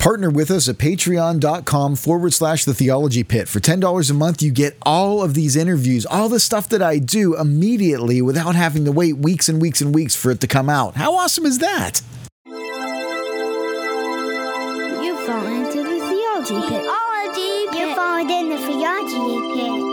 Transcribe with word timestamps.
Partner 0.00 0.30
with 0.30 0.50
us 0.50 0.66
at 0.66 0.78
patreon.com 0.78 1.94
forward 1.94 2.32
slash 2.32 2.64
the 2.64 2.72
theology 2.72 3.22
pit. 3.22 3.48
For 3.48 3.60
$10 3.60 4.10
a 4.10 4.14
month, 4.14 4.40
you 4.40 4.50
get 4.50 4.78
all 4.80 5.22
of 5.22 5.34
these 5.34 5.56
interviews, 5.56 6.06
all 6.06 6.30
the 6.30 6.40
stuff 6.40 6.70
that 6.70 6.80
I 6.80 6.98
do 6.98 7.36
immediately 7.38 8.22
without 8.22 8.54
having 8.54 8.86
to 8.86 8.92
wait 8.92 9.18
weeks 9.18 9.50
and 9.50 9.60
weeks 9.60 9.82
and 9.82 9.94
weeks 9.94 10.16
for 10.16 10.30
it 10.30 10.40
to 10.40 10.46
come 10.46 10.70
out. 10.70 10.96
How 10.96 11.16
awesome 11.16 11.44
is 11.44 11.58
that? 11.58 12.00
You 12.46 12.56
fall 15.26 15.44
into 15.44 15.82
the 15.82 16.00
theology 16.00 16.66
pit. 16.66 16.80
Theology 16.80 17.66
pit. 17.68 17.78
You 17.78 17.94
fallen 17.94 18.30
in 18.30 18.48
the 18.48 18.56
theology 18.56 19.60
pit. 19.84 19.89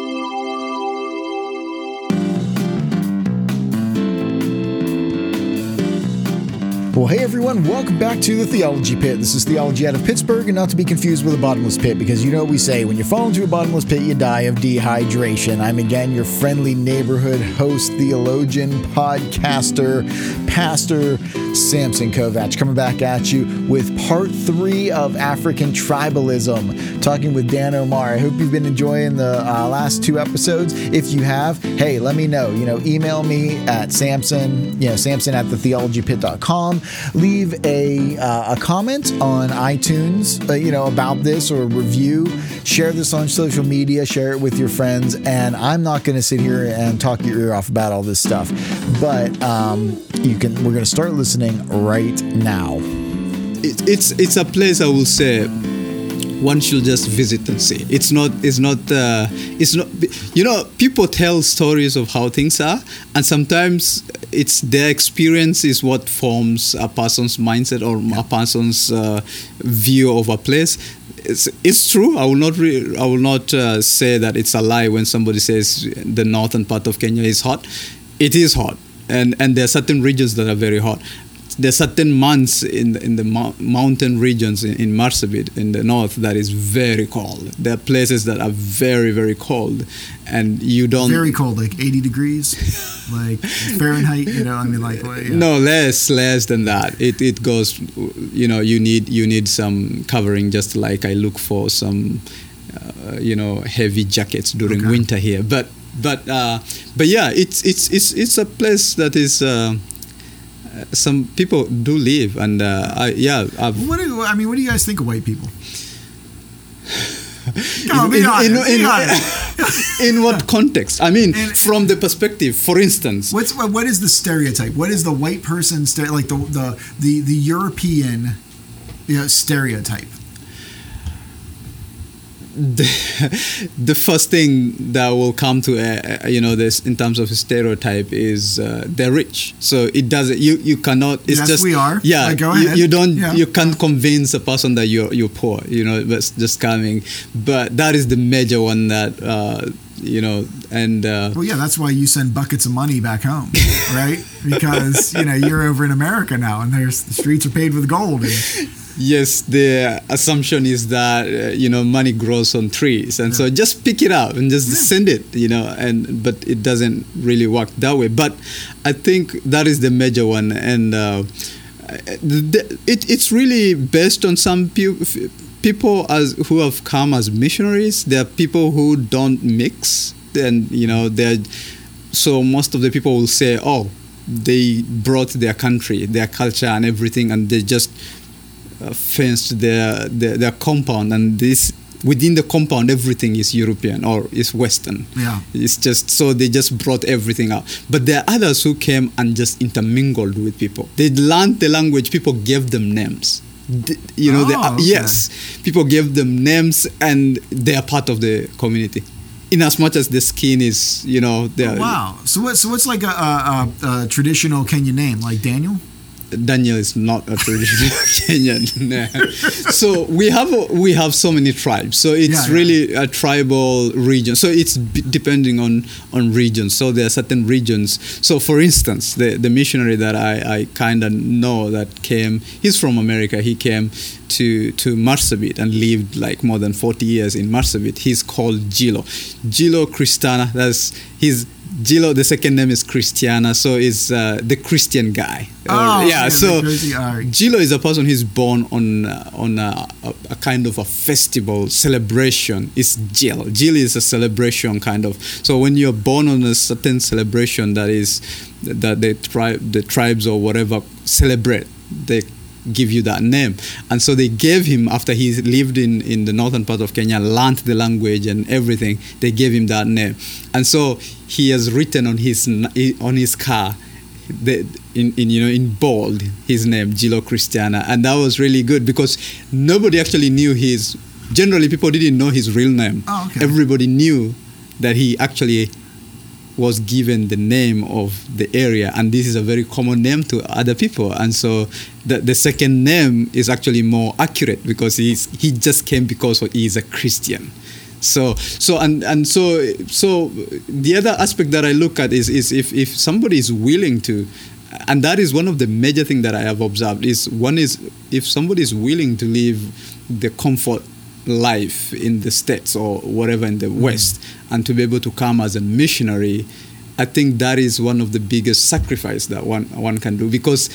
Well, 6.98 7.06
hey 7.06 7.20
everyone, 7.20 7.64
welcome 7.64 8.00
back 8.00 8.20
to 8.22 8.38
the 8.38 8.48
Theology 8.48 8.96
Pit. 8.96 9.20
This 9.20 9.36
is 9.36 9.46
Theology 9.46 9.86
out 9.86 9.94
of 9.94 10.04
Pittsburgh, 10.04 10.48
and 10.48 10.56
not 10.56 10.72
to 10.72 10.76
be 10.76 10.84
confused 10.84 11.24
with 11.24 11.36
a 11.36 11.38
bottomless 11.38 11.78
pit, 11.78 12.00
because 12.00 12.26
you 12.26 12.32
know 12.32 12.44
what 12.44 12.50
we 12.50 12.58
say 12.58 12.86
when 12.86 12.98
you 12.98 13.04
fall 13.04 13.28
into 13.28 13.44
a 13.44 13.48
bottomless 13.48 13.86
pit, 13.86 14.02
you 14.02 14.16
die 14.16 14.42
of 14.42 14.56
dehydration. 14.56 15.60
I'm 15.60 15.78
again 15.78 16.12
your 16.12 16.26
friendly 16.26 16.74
neighborhood 16.74 17.40
host, 17.40 17.92
theologian, 17.92 18.72
podcaster, 18.96 20.08
pastor, 20.48 21.20
Samson 21.54 22.12
Kovac, 22.12 22.58
coming 22.58 22.74
back 22.74 23.04
at 23.04 23.32
you 23.32 23.46
with 23.70 23.96
part 24.08 24.32
three 24.32 24.90
of 24.90 25.16
African 25.16 25.74
tribalism, 25.74 27.00
talking 27.04 27.36
with 27.36 27.48
Dan 27.48 27.76
Omar. 27.76 28.16
I 28.16 28.18
hope 28.18 28.34
you've 28.38 28.52
been 28.52 28.66
enjoying 28.66 29.18
the 29.18 29.48
uh, 29.48 29.68
last 29.68 30.04
two 30.04 30.18
episodes. 30.18 30.74
If 30.74 31.12
you 31.12 31.22
have, 31.22 31.62
hey, 31.62 32.00
let 32.00 32.16
me 32.16 32.26
know. 32.26 32.50
You 32.50 32.66
know, 32.66 32.80
email 32.80 33.22
me 33.22 33.58
at 33.68 33.92
Samson, 33.92 34.82
you 34.82 34.90
know, 34.90 34.96
Samson 34.96 35.36
at 35.36 35.46
thetheologypit.com 35.46 36.82
leave 37.14 37.54
a, 37.66 38.18
uh, 38.18 38.56
a 38.56 38.60
comment 38.60 39.12
on 39.22 39.50
iTunes, 39.50 40.48
uh, 40.50 40.54
you 40.54 40.72
know, 40.72 40.88
about 40.88 41.24
this 41.24 41.52
or 41.52 41.66
review. 41.66 42.28
Share 42.64 42.92
this 42.92 43.14
on 43.14 43.28
social 43.28 43.64
media. 43.64 44.06
Share 44.06 44.34
it 44.34 44.40
with 44.40 44.58
your 44.58 44.70
friends. 44.70 45.16
And 45.16 45.56
I'm 45.56 45.84
not 45.84 46.04
going 46.04 46.16
to 46.16 46.22
sit 46.22 46.40
here 46.40 46.66
and 46.66 47.00
talk 47.00 47.24
your 47.24 47.40
ear 47.40 47.54
off 47.54 47.70
about 47.70 47.92
all 47.92 48.04
this 48.04 48.20
stuff, 48.20 48.52
but 49.00 49.42
um, 49.42 50.02
you 50.16 50.38
can. 50.38 50.56
We're 50.58 50.72
going 50.72 50.84
to 50.84 50.86
start 50.86 51.14
listening 51.14 51.66
right 51.68 52.22
now. 52.24 52.80
it, 53.64 53.88
it's 53.88 54.12
it's 54.12 54.38
a 54.38 54.46
place 54.46 54.82
I 54.82 54.88
will 54.88 55.06
say 55.06 55.48
one 56.42 56.60
should 56.60 56.84
just 56.84 57.08
visit 57.08 57.48
and 57.50 57.62
see. 57.62 57.86
It's 57.90 58.12
not 58.12 58.32
it's 58.44 58.60
not 58.60 58.78
uh, 58.92 59.28
it's 59.60 59.76
not 59.76 59.88
you 60.36 60.44
know 60.44 60.66
people 60.78 61.08
tell 61.08 61.42
stories 61.42 61.96
of 61.96 62.10
how 62.10 62.30
things 62.30 62.60
are, 62.62 62.80
and 63.16 63.26
sometimes 63.26 64.04
it's 64.32 64.62
their 64.62 64.90
experience 64.90 65.64
is 65.64 65.84
what 65.84 66.08
forms 66.08 66.76
a 66.76 66.88
person's 66.88 67.38
mindset 67.38 67.82
or 67.82 67.98
a 68.20 68.24
person's 68.24 68.92
uh, 68.92 69.22
view 69.60 70.18
of 70.18 70.30
a 70.30 70.38
place. 70.38 70.78
It's, 71.20 71.48
it's 71.64 71.92
true. 71.92 72.18
I 72.18 72.26
will 72.26 72.36
not 72.36 72.58
re- 72.58 72.96
I 72.98 73.06
will 73.06 73.18
not 73.18 73.54
uh, 73.54 73.82
say 73.82 74.18
that 74.18 74.38
it's 74.38 74.54
a 74.54 74.62
lie 74.62 74.88
when 74.88 75.06
somebody 75.06 75.40
says 75.40 75.92
the 76.06 76.24
northern 76.24 76.66
part 76.66 76.88
of 76.88 77.00
Kenya 77.00 77.24
is 77.24 77.42
hot. 77.42 77.68
It 78.20 78.36
is 78.36 78.54
hot, 78.54 78.78
and 79.10 79.36
and 79.40 79.56
there 79.56 79.64
are 79.66 79.74
certain 79.80 80.02
regions 80.02 80.36
that 80.36 80.48
are 80.48 80.56
very 80.56 80.80
hot 80.80 81.02
there 81.60 81.70
are 81.70 81.72
certain 81.88 82.12
months 82.12 82.62
in 82.64 82.94
the, 82.94 83.04
in 83.04 83.16
the 83.16 83.24
mou- 83.24 83.56
mountain 83.60 84.20
regions 84.20 84.64
in, 84.64 84.76
in 84.80 84.92
Marsabit 84.94 85.58
in 85.58 85.72
the 85.72 85.84
north 85.84 86.16
that 86.18 86.36
is 86.36 86.50
very 86.52 87.08
cold. 87.08 87.40
There 87.58 87.74
are 87.74 87.78
places 87.78 88.26
that 88.26 88.40
are 88.40 88.52
very 88.52 89.12
very 89.12 89.34
cold, 89.36 89.86
and 90.28 90.62
you 90.62 90.88
don't 90.88 91.10
Very 91.10 91.32
cold, 91.32 91.58
like 91.58 91.74
80 91.80 92.02
degrees, 92.02 92.54
like 93.12 93.40
Fahrenheit. 93.80 94.28
You 94.28 94.44
know, 94.44 94.56
I 94.56 94.64
mean, 94.66 94.82
like 94.82 95.02
yeah. 95.04 95.36
no 95.36 95.58
less 95.58 96.10
less 96.10 96.46
than 96.46 96.66
that. 96.66 97.00
It 97.02 97.22
it 97.22 97.42
goes. 97.42 97.80
You 98.34 98.48
know, 98.48 98.60
you 98.62 98.80
need 98.80 99.10
you 99.10 99.26
need 99.26 99.48
some 99.48 100.04
covering. 100.08 100.52
Just 100.52 100.76
like 100.76 101.06
I 101.06 101.14
look 101.14 101.40
for 101.40 101.70
some, 101.70 102.22
uh, 102.76 103.18
you 103.20 103.36
know, 103.36 103.62
heavy 103.62 104.04
jackets 104.04 104.52
during 104.52 104.82
Okay. 104.82 104.92
winter 104.92 105.18
here. 105.18 105.42
But 105.44 105.68
but 106.02 106.28
uh, 106.30 106.60
but 106.96 107.08
yeah, 107.08 107.32
it's 107.34 107.64
it's 107.66 107.90
it's 107.90 108.14
it's 108.14 108.38
a 108.38 108.46
place 108.46 108.94
that 108.96 109.16
is. 109.16 109.42
Uh, 109.42 109.76
some 110.94 111.28
people 111.36 111.66
do 111.66 111.98
live, 111.98 112.38
and 112.38 112.62
uh, 112.62 112.94
I, 112.96 113.12
yeah, 113.16 113.46
I've, 113.60 113.88
What 113.88 114.00
do 114.00 114.22
I 114.22 114.34
mean? 114.36 114.48
What 114.50 114.56
do 114.56 114.62
you 114.62 114.70
guys 114.70 114.86
think 114.86 115.00
of 115.00 115.08
white 115.08 115.26
people? 115.26 115.48
In, 117.56 118.14
in- 118.14 118.82
in- 118.82 120.08
in 120.18 120.22
what 120.24 120.48
context? 120.48 121.02
I 121.02 121.10
mean, 121.12 121.34
And- 121.36 121.58
from 121.58 121.88
the 121.88 121.96
perspective, 121.96 122.56
for 122.58 122.78
instance, 122.78 123.32
What's 123.32 123.56
what, 123.56 123.72
what 123.72 123.86
is 123.88 124.00
the 124.02 124.10
stereotype? 124.10 124.74
What 124.76 124.90
is 124.90 125.04
the 125.06 125.14
white 125.14 125.44
person 125.44 125.86
like 126.14 126.28
the 126.28 126.36
the 126.38 126.78
the, 127.00 127.22
the 127.22 127.34
European 127.34 128.36
you 129.08 129.18
know, 129.20 129.28
stereotype? 129.28 130.08
The, 132.58 133.70
the 133.78 133.94
first 133.96 134.30
thing 134.32 134.74
that 134.94 135.10
will 135.10 135.34
come 135.34 135.62
to 135.62 135.78
uh, 135.78 135.84
uh, 136.26 136.28
you 136.28 136.42
know 136.42 136.56
this 136.56 136.86
in 136.86 136.96
terms 136.96 137.20
of 137.20 137.30
stereotype 137.30 138.12
is 138.12 138.60
uh, 138.60 138.84
they're 138.88 139.12
rich 139.12 139.54
so 139.60 139.90
it 139.94 140.10
doesn't 140.10 140.40
you 140.40 140.56
you 140.58 140.78
cannot 140.78 141.20
it's 141.30 141.40
Yes, 141.40 141.48
just 141.48 141.64
we 141.64 141.76
are. 141.76 142.00
yeah 142.04 142.26
Like, 142.26 142.40
go 142.40 142.54
you, 142.56 142.66
ahead. 142.66 142.78
you 142.78 142.88
don't 142.88 143.16
Yeah. 143.18 143.34
you 143.34 143.46
can't 143.46 143.78
convince 143.78 144.34
a 144.34 144.40
person 144.40 144.76
that 144.76 144.88
you're 144.88 145.14
you're 145.14 145.30
poor 145.30 145.62
you 145.70 145.84
know 145.86 146.04
that's 146.04 146.32
just 146.32 146.60
coming 146.60 147.04
but 147.36 147.76
that 147.78 147.94
is 147.96 148.08
the 148.08 148.18
major 148.18 148.60
one 148.62 148.88
that 148.90 149.14
uh, 149.22 149.62
you 150.02 150.22
know 150.22 150.48
and 150.72 151.06
uh, 151.06 151.32
Well, 151.34 151.46
yeah, 151.46 151.56
that's 151.56 151.78
why 151.80 151.92
you 151.92 152.06
send 152.08 152.34
buckets 152.34 152.66
of 152.66 152.74
money 152.74 153.00
back 153.00 153.22
home, 153.24 153.50
right? 153.94 154.20
Because 154.46 155.14
you 155.14 155.24
know 155.24 155.34
you're 155.34 155.64
over 155.64 155.86
in 155.86 155.92
America 155.92 156.38
now, 156.38 156.60
and 156.62 156.74
there's 156.74 157.04
the 157.04 157.14
streets 157.14 157.46
are 157.46 157.50
paved 157.50 157.74
with 157.74 157.88
gold. 157.88 158.22
And, 158.24 158.34
Yes, 159.00 159.42
the 159.42 160.02
assumption 160.10 160.66
is 160.66 160.88
that 160.88 161.28
uh, 161.28 161.50
you 161.52 161.70
know 161.70 161.84
money 161.84 162.12
grows 162.12 162.56
on 162.56 162.72
trees, 162.72 163.20
and 163.20 163.36
so 163.36 163.48
just 163.50 163.86
pick 163.86 164.02
it 164.02 164.12
up 164.12 164.36
and 164.36 164.50
just 164.50 164.70
send 164.90 165.08
it, 165.08 165.24
you 165.36 165.48
know. 165.48 165.76
And 165.78 166.24
but 166.24 166.36
it 166.48 166.64
doesn't 166.64 167.06
really 167.16 167.46
work 167.46 167.70
that 167.78 167.96
way. 167.96 168.08
But 168.08 168.34
I 168.86 168.94
think 168.94 169.34
that 169.44 169.68
is 169.68 169.82
the 169.82 169.92
major 169.92 170.26
one, 170.26 170.52
and 170.52 170.96
uh, 170.96 171.24
the, 172.24 172.80
it, 172.88 173.08
it's 173.08 173.32
really 173.32 173.76
based 173.76 174.26
on 174.26 174.36
some 174.36 174.72
f- 174.76 175.16
people 175.62 176.08
as 176.10 176.34
who 176.48 176.60
have 176.60 176.84
come 176.84 177.14
as 177.14 177.30
missionaries. 177.30 178.04
There 178.06 178.22
are 178.22 178.26
people 178.26 178.72
who 178.72 178.96
don't 178.96 179.44
mix, 179.44 180.16
and 180.36 180.72
you 180.72 180.88
know 180.88 181.08
they're 181.08 181.38
so 182.12 182.42
most 182.42 182.74
of 182.74 182.82
the 182.82 182.90
people 182.90 183.16
will 183.16 183.28
say, 183.28 183.60
oh, 183.64 183.90
they 184.28 184.82
brought 184.82 185.30
their 185.30 185.54
country, 185.54 186.06
their 186.06 186.28
culture, 186.28 186.66
and 186.66 186.86
everything, 186.86 187.32
and 187.32 187.50
they 187.50 187.62
just 187.62 187.92
Uh, 188.80 188.94
fenced 188.94 189.58
their, 189.60 190.08
their 190.08 190.38
their 190.38 190.52
compound 190.52 191.12
and 191.12 191.40
this 191.40 191.74
within 192.06 192.36
the 192.36 192.44
compound 192.44 192.92
everything 192.92 193.36
is 193.36 193.56
european 193.56 194.06
or 194.06 194.28
is 194.32 194.54
western 194.54 195.08
Yeah. 195.16 195.40
it's 195.52 195.78
just 195.78 196.12
so 196.12 196.32
they 196.32 196.48
just 196.48 196.78
brought 196.78 197.04
everything 197.06 197.52
out 197.52 197.64
but 197.90 198.06
there 198.06 198.20
are 198.22 198.36
others 198.36 198.62
who 198.62 198.76
came 198.76 199.10
and 199.18 199.36
just 199.36 199.60
intermingled 199.64 200.38
with 200.38 200.60
people 200.60 200.88
they 200.96 201.10
learned 201.10 201.60
the 201.60 201.70
language 201.70 202.12
people 202.12 202.34
gave 202.34 202.70
them 202.70 202.94
names 202.94 203.42
you 204.16 204.32
know 204.32 204.46
Oh, 204.48 204.74
okay. 204.76 204.84
yes 204.84 205.30
people 205.64 205.84
gave 205.84 206.14
them 206.14 206.44
names 206.44 206.86
and 207.02 207.38
they 207.50 207.76
are 207.76 207.82
part 207.96 208.10
of 208.10 208.22
the 208.22 208.48
community 208.60 209.02
in 209.50 209.62
as 209.64 209.80
much 209.80 209.96
as 209.96 210.08
the 210.10 210.22
skin 210.22 210.62
is 210.62 211.04
you 211.06 211.20
know 211.20 211.50
oh, 211.60 211.64
are, 211.66 211.80
wow. 211.80 212.18
So 212.26 212.42
what? 212.42 212.58
So 212.58 212.70
what's 212.70 212.86
like 212.86 213.02
a, 213.04 213.08
a, 213.08 213.40
a, 213.84 214.04
a 214.04 214.08
traditional 214.08 214.66
Kenyan 214.66 214.96
name, 214.96 215.20
like 215.22 215.42
Daniel? 215.42 215.78
Daniel 216.46 216.78
is 216.78 216.96
not 216.96 217.28
a 217.30 217.36
traditional 217.38 217.90
Kenyan. 218.18 219.32
So 219.72 220.04
we 220.04 220.30
have 220.30 220.50
we 220.72 220.94
have 220.94 221.14
so 221.16 221.32
many 221.32 221.52
tribes. 221.54 221.98
So 221.98 222.14
it's 222.14 222.30
Yeah, 222.30 222.48
yeah. 222.48 222.54
really 222.54 222.94
a 222.94 223.08
tribal 223.08 223.92
region. 223.92 224.36
So 224.36 224.48
it's 224.48 224.78
b- 224.78 225.04
depending 225.10 225.60
on 225.60 225.86
on 226.14 226.34
regions. 226.34 226.76
So 226.76 226.92
there 226.92 227.06
are 227.06 227.10
certain 227.10 227.48
regions. 227.48 228.00
So 228.26 228.40
for 228.40 228.60
instance, 228.60 229.16
the 229.16 229.38
the 229.38 229.50
missionary 229.50 229.96
that 229.98 230.16
I 230.16 230.34
I 230.60 230.68
kind 230.74 231.04
of 231.04 231.12
know 231.12 231.70
that 231.72 232.02
came. 232.04 232.40
He's 232.62 232.80
from 232.80 232.98
America. 232.98 233.42
He 233.42 233.56
came 233.56 233.90
to 234.38 234.72
to 234.84 234.96
Marsabit 234.96 235.58
and 235.60 235.74
lived 235.74 236.16
like 236.16 236.44
more 236.44 236.60
than 236.60 236.74
40 236.74 237.06
years 237.06 237.36
in 237.36 237.50
Marsabit. 237.50 238.00
He's 238.00 238.24
called 238.24 238.60
Gilo. 238.70 239.04
Gilo 239.50 239.86
Cristiana. 239.86 240.52
That's 240.54 240.92
his 241.20 241.46
Gilo. 241.82 242.14
The 242.16 242.24
second 242.24 242.56
name 242.56 242.70
is 242.72 242.84
Christiana. 242.84 243.54
So 243.54 243.76
is 243.76 244.12
uh, 244.12 244.40
the 244.42 244.56
Christian 244.56 245.12
guy. 245.14 245.50
Oh, 245.70 246.02
yeah. 246.02 246.24
yeah, 246.24 246.30
So 246.30 246.48
the 246.58 246.62
crazy- 246.62 246.96
all 246.96 247.02
right. 247.16 247.28
Gilo 247.28 247.56
is 247.60 247.72
a 247.72 247.80
person 247.80 248.06
who's 248.06 248.24
born 248.24 248.68
on 248.72 249.06
uh, 249.06 249.30
on 249.34 249.60
a, 249.60 249.88
a, 250.04 250.14
a 250.32 250.36
kind 250.36 250.66
of 250.66 250.78
a 250.78 250.84
festival 250.86 251.68
celebration. 251.70 252.72
It's 252.76 252.96
Jil. 252.96 253.46
Jil 253.52 253.76
is 253.76 253.96
a 253.96 254.02
celebration 254.02 254.80
kind 254.80 255.06
of. 255.06 255.22
So 255.44 255.58
when 255.58 255.78
you're 255.78 255.94
born 255.94 256.28
on 256.28 256.44
a 256.44 256.56
certain 256.56 257.00
celebration 257.00 257.74
that 257.76 257.90
is 257.90 258.22
that 258.64 259.02
the 259.02 259.14
tribe 259.14 259.72
the 259.72 259.82
tribes 259.84 260.26
or 260.26 260.40
whatever 260.42 260.82
celebrate, 261.06 261.68
they 262.06 262.22
give 262.74 262.92
you 262.92 263.02
that 263.04 263.22
name. 263.22 263.56
And 263.90 264.02
so 264.02 264.16
they 264.16 264.28
gave 264.28 264.66
him 264.66 264.88
after 264.88 265.14
he 265.14 265.34
lived 265.42 265.78
in 265.78 266.02
in 266.02 266.26
the 266.26 266.34
northern 266.34 266.66
part 266.66 266.82
of 266.82 266.94
Kenya, 266.94 267.20
learned 267.20 267.60
the 267.60 267.76
language 267.76 268.28
and 268.28 268.50
everything. 268.50 269.00
They 269.20 269.32
gave 269.32 269.54
him 269.54 269.68
that 269.68 269.88
name, 269.88 270.16
and 270.54 270.66
so 270.66 270.96
he 271.28 271.50
has 271.52 271.72
written 271.72 272.08
on 272.08 272.18
his 272.18 272.48
on 273.02 273.16
his 273.16 273.36
car. 273.36 273.76
The, 274.44 274.68
in, 274.94 275.14
in 275.16 275.30
you 275.30 275.42
know 275.42 275.48
in 275.48 275.70
bold 275.70 276.22
his 276.48 276.66
name 276.66 276.92
Gilo 276.92 277.22
Cristiana, 277.22 277.86
and 277.88 278.04
that 278.04 278.16
was 278.16 278.40
really 278.42 278.62
good 278.62 278.86
because 278.86 279.18
nobody 279.54 280.00
actually 280.00 280.30
knew 280.30 280.54
his. 280.54 280.98
Generally, 281.32 281.70
people 281.70 281.92
didn't 281.92 282.18
know 282.18 282.30
his 282.30 282.54
real 282.56 282.70
name. 282.70 283.04
Oh, 283.08 283.28
okay. 283.30 283.44
Everybody 283.44 283.88
knew 283.88 284.34
that 284.80 284.96
he 284.96 285.18
actually 285.20 285.70
was 286.58 286.80
given 286.80 287.28
the 287.28 287.38
name 287.38 287.84
of 287.86 288.38
the 288.38 288.50
area, 288.54 288.92
and 288.96 289.12
this 289.12 289.28
is 289.28 289.36
a 289.36 289.42
very 289.42 289.64
common 289.64 290.02
name 290.02 290.24
to 290.24 290.44
other 290.50 290.74
people. 290.74 291.12
And 291.14 291.34
so 291.34 291.66
the, 292.06 292.20
the 292.20 292.36
second 292.36 292.84
name 292.84 293.30
is 293.34 293.50
actually 293.50 293.84
more 293.84 294.14
accurate 294.20 294.66
because 294.66 294.98
he's, 294.98 295.26
he 295.40 295.52
just 295.52 295.86
came 295.86 296.06
because 296.06 296.40
he 296.40 296.66
is 296.66 296.76
a 296.78 296.82
Christian. 296.82 297.52
So 298.00 298.36
so 298.36 298.78
and 298.78 299.04
and 299.04 299.28
so 299.28 299.74
so 299.88 300.30
the 300.70 300.96
other 300.98 301.16
aspect 301.18 301.50
that 301.52 301.66
I 301.66 301.72
look 301.72 302.00
at 302.00 302.14
is 302.14 302.30
is 302.30 302.52
if 302.52 302.72
if 302.72 302.96
somebody 302.96 303.40
is 303.40 303.52
willing 303.52 304.02
to 304.02 304.28
and 304.88 305.04
that 305.04 305.18
is 305.18 305.34
one 305.34 305.48
of 305.48 305.58
the 305.58 305.66
major 305.66 306.04
things 306.04 306.22
that 306.22 306.36
I 306.36 306.42
have 306.42 306.62
observed 306.62 307.06
is 307.06 307.28
one 307.30 307.58
is 307.58 307.80
if 308.12 308.28
somebody 308.28 308.62
is 308.62 308.74
willing 308.74 309.18
to 309.18 309.26
leave 309.26 309.74
the 310.10 310.30
comfort 310.30 310.84
life 311.28 311.94
in 311.94 312.22
the 312.22 312.32
states 312.32 312.76
or 312.76 313.00
whatever 313.00 313.46
in 313.46 313.60
the 313.60 313.70
west 313.70 314.24
and 314.50 314.66
to 314.66 314.74
be 314.74 314.84
able 314.84 315.00
to 315.00 315.12
come 315.12 315.42
as 315.42 315.56
a 315.56 315.62
missionary 315.62 316.46
i 316.98 317.06
think 317.06 317.38
that 317.38 317.60
is 317.60 317.80
one 317.82 318.02
of 318.02 318.12
the 318.12 318.20
biggest 318.20 318.70
sacrifice 318.70 319.28
that 319.28 319.46
one 319.46 319.66
one 319.76 319.98
can 319.98 320.18
do. 320.18 320.30
Because 320.30 320.70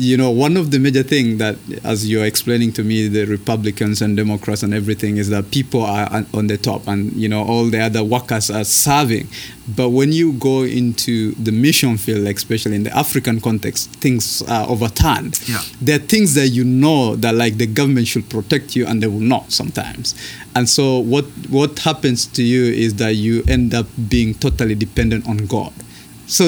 you 0.00 0.16
know 0.16 0.30
one 0.30 0.56
of 0.56 0.70
the 0.70 0.78
major 0.78 1.02
thing 1.02 1.36
that 1.38 1.56
as 1.84 2.08
you're 2.08 2.24
explaining 2.24 2.72
to 2.72 2.82
me 2.82 3.06
the 3.08 3.24
republicans 3.26 4.00
and 4.00 4.16
democrats 4.16 4.62
and 4.62 4.72
everything 4.72 5.18
is 5.18 5.28
that 5.28 5.50
people 5.50 5.82
are 5.82 6.08
on- 6.32 6.46
the 6.46 6.56
top 6.56 6.88
and 6.88 7.12
you 7.12 7.28
know 7.28 7.42
all 7.44 7.66
the 7.66 7.78
other 7.78 8.02
workers 8.02 8.50
are 8.50 8.64
serving. 8.64 9.28
But 9.76 9.90
when 9.90 10.10
you 10.10 10.32
go 10.32 10.62
into 10.64 11.32
the 11.46 11.52
mission 11.52 11.96
field 11.98 12.26
especially 12.26 12.74
in 12.76 12.84
the 12.84 12.96
african 12.96 13.40
context 13.40 13.90
things 14.04 14.42
are 14.48 14.66
overturned. 14.68 15.38
Yeah. 15.48 15.60
there 15.80 15.96
are 15.96 16.06
things 16.14 16.34
that 16.34 16.48
you 16.48 16.64
know 16.64 17.14
that 17.16 17.34
like 17.34 17.58
the 17.58 17.66
government 17.66 18.06
should 18.08 18.28
protect 18.30 18.74
you 18.74 18.86
and 18.86 19.02
they 19.02 19.06
will 19.06 19.20
not 19.36 19.52
sometimes. 19.52 20.14
And 20.56 20.68
so 20.68 20.98
what 20.98 21.26
what 21.50 21.78
happens 21.80 22.26
to 22.36 22.42
you 22.42 22.64
is 22.64 22.94
that 22.96 23.14
you 23.14 23.44
end 23.46 23.74
up 23.74 23.86
being 24.08 24.34
totally 24.34 24.74
dependent 24.74 25.28
on 25.28 25.36
god 25.46 25.72
so 26.30 26.44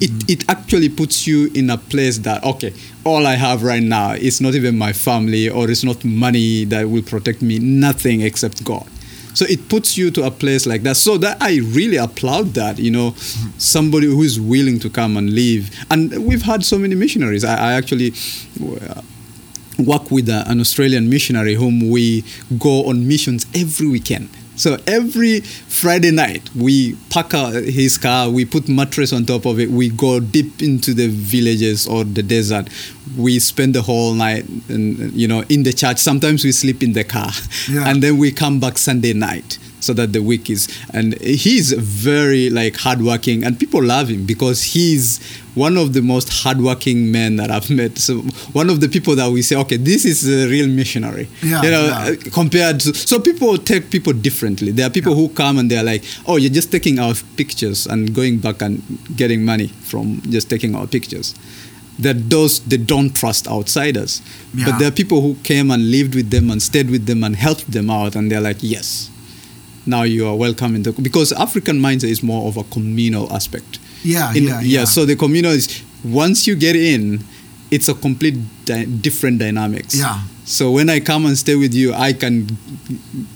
it, 0.00 0.30
it 0.30 0.48
actually 0.48 0.88
puts 0.88 1.26
you 1.26 1.50
in 1.54 1.68
a 1.68 1.76
place 1.76 2.18
that 2.18 2.42
okay 2.42 2.72
all 3.04 3.26
i 3.26 3.34
have 3.34 3.62
right 3.62 3.82
now 3.82 4.12
is 4.12 4.40
not 4.40 4.54
even 4.54 4.76
my 4.78 4.92
family 4.92 5.48
or 5.48 5.70
it's 5.70 5.84
not 5.84 6.02
money 6.04 6.64
that 6.64 6.88
will 6.88 7.02
protect 7.02 7.42
me 7.42 7.58
nothing 7.58 8.22
except 8.22 8.64
god. 8.64 8.86
So 9.34 9.44
it 9.50 9.68
puts 9.68 9.98
you 9.98 10.10
to 10.12 10.24
a 10.24 10.30
place 10.30 10.64
like 10.64 10.82
that. 10.84 10.96
So 10.96 11.18
that 11.18 11.36
i 11.42 11.58
really 11.58 11.98
applaud 11.98 12.54
that 12.54 12.78
you 12.78 12.90
know 12.90 13.10
somebody 13.58 14.06
who 14.06 14.22
is 14.22 14.40
willing 14.40 14.78
to 14.80 14.88
come 14.88 15.18
and 15.18 15.30
live. 15.34 15.68
And 15.90 16.26
we've 16.26 16.42
had 16.42 16.64
so 16.64 16.78
many 16.78 16.94
missionaries. 16.94 17.44
I, 17.44 17.54
I 17.54 17.72
actually 17.74 18.12
uh, 18.62 19.02
work 19.78 20.10
with 20.10 20.30
a, 20.30 20.44
an 20.48 20.60
Australian 20.60 21.10
missionary 21.10 21.54
whom 21.54 21.90
we 21.90 22.24
go 22.58 22.86
on 22.86 23.06
missions 23.06 23.44
every 23.54 23.88
weekend. 23.88 24.30
So 24.56 24.78
every 24.86 25.40
Friday 25.40 26.10
night, 26.10 26.48
we 26.54 26.96
pack 27.10 27.32
his 27.32 27.98
car, 27.98 28.30
we 28.30 28.44
put 28.44 28.68
mattress 28.68 29.12
on 29.12 29.26
top 29.26 29.44
of 29.46 29.60
it, 29.60 29.70
we 29.70 29.90
go 29.90 30.18
deep 30.20 30.62
into 30.62 30.94
the 30.94 31.08
villages 31.08 31.86
or 31.86 32.04
the 32.04 32.22
desert. 32.22 32.68
We 33.16 33.38
spend 33.38 33.74
the 33.74 33.82
whole 33.82 34.14
night, 34.14 34.46
and, 34.68 35.12
you 35.12 35.28
know, 35.28 35.44
in 35.48 35.62
the 35.62 35.72
church. 35.72 35.98
Sometimes 35.98 36.44
we 36.44 36.52
sleep 36.52 36.82
in 36.82 36.92
the 36.94 37.04
car, 37.04 37.30
Yeah. 37.70 37.88
and 37.88 38.02
then 38.02 38.16
we 38.18 38.32
come 38.32 38.58
back 38.60 38.78
Sunday 38.78 39.12
night 39.12 39.58
so 39.80 39.92
that 39.94 40.12
the 40.12 40.22
week 40.22 40.50
is. 40.50 40.68
And 40.92 41.18
he's 41.20 41.72
very 41.72 42.50
like 42.50 42.76
hardworking, 42.76 43.44
and 43.44 43.58
people 43.58 43.82
love 43.82 44.08
him 44.08 44.26
because 44.26 44.62
he's 44.62 45.20
one 45.56 45.78
of 45.78 45.94
the 45.94 46.02
most 46.02 46.28
hardworking 46.28 47.10
men 47.10 47.36
that 47.36 47.50
I've 47.50 47.70
met. 47.70 47.96
So 47.98 48.18
one 48.52 48.68
of 48.68 48.80
the 48.80 48.88
people 48.88 49.16
that 49.16 49.30
we 49.30 49.40
say, 49.40 49.56
okay, 49.56 49.78
this 49.78 50.04
is 50.04 50.28
a 50.28 50.48
real 50.48 50.68
missionary. 50.68 51.28
Yeah, 51.42 51.62
you 51.62 51.70
know, 51.70 51.86
yeah. 51.86 52.12
uh, 52.12 52.30
compared 52.32 52.80
to 52.80 52.94
so 52.94 53.18
people 53.18 53.56
take 53.56 53.90
people 53.90 54.12
differently. 54.12 54.70
There 54.70 54.86
are 54.86 54.90
people 54.90 55.14
who 55.14 55.30
come 55.30 55.58
and 55.58 55.70
they're 55.70 55.82
like, 55.82 56.04
oh, 56.26 56.36
you're 56.36 56.52
just 56.52 56.70
taking 56.70 56.98
our 56.98 57.14
pictures 57.36 57.86
and 57.86 58.14
going 58.14 58.38
back 58.38 58.60
and 58.60 58.82
getting 59.16 59.44
money 59.44 59.68
from 59.68 60.20
just 60.28 60.50
taking 60.50 60.74
our 60.74 60.86
pictures. 60.86 61.34
That 61.98 62.28
those 62.28 62.60
they 62.60 62.76
don't 62.76 63.16
trust 63.16 63.48
outsiders. 63.48 64.20
Yeah. 64.54 64.66
But 64.66 64.78
there 64.78 64.88
are 64.88 64.92
people 64.92 65.22
who 65.22 65.36
came 65.36 65.70
and 65.70 65.90
lived 65.90 66.14
with 66.14 66.30
them 66.30 66.50
and 66.50 66.62
stayed 66.62 66.90
with 66.90 67.06
them 67.06 67.24
and 67.24 67.34
helped 67.34 67.72
them 67.72 67.88
out, 67.88 68.14
and 68.14 68.30
they're 68.30 68.42
like, 68.42 68.58
yes, 68.60 69.10
now 69.86 70.02
you 70.02 70.26
are 70.26 70.34
welcome 70.34 70.74
in 70.74 70.82
the 70.82 70.92
because 70.92 71.32
African 71.32 71.78
mindset 71.78 72.10
is 72.10 72.22
more 72.22 72.48
of 72.48 72.56
a 72.56 72.64
communal 72.64 73.32
aspect. 73.32 73.78
Yeah, 74.02 74.34
In- 74.34 74.44
yeah, 74.44 74.60
yeah. 74.60 74.84
So 74.84 75.04
the 75.04 75.16
communal 75.16 75.52
is 75.52 75.82
once 76.04 76.46
you 76.46 76.56
get 76.56 76.76
in, 76.76 77.20
it's 77.70 77.88
a 77.88 77.94
complete 77.94 78.36
di- 78.64 78.84
different 78.84 79.38
dynamics. 79.38 79.94
Yeah. 79.94 80.20
So 80.44 80.70
when 80.70 80.88
I 80.88 81.00
come 81.00 81.26
and 81.26 81.36
stay 81.36 81.56
with 81.56 81.74
you, 81.74 81.92
I 81.92 82.12
can 82.12 82.46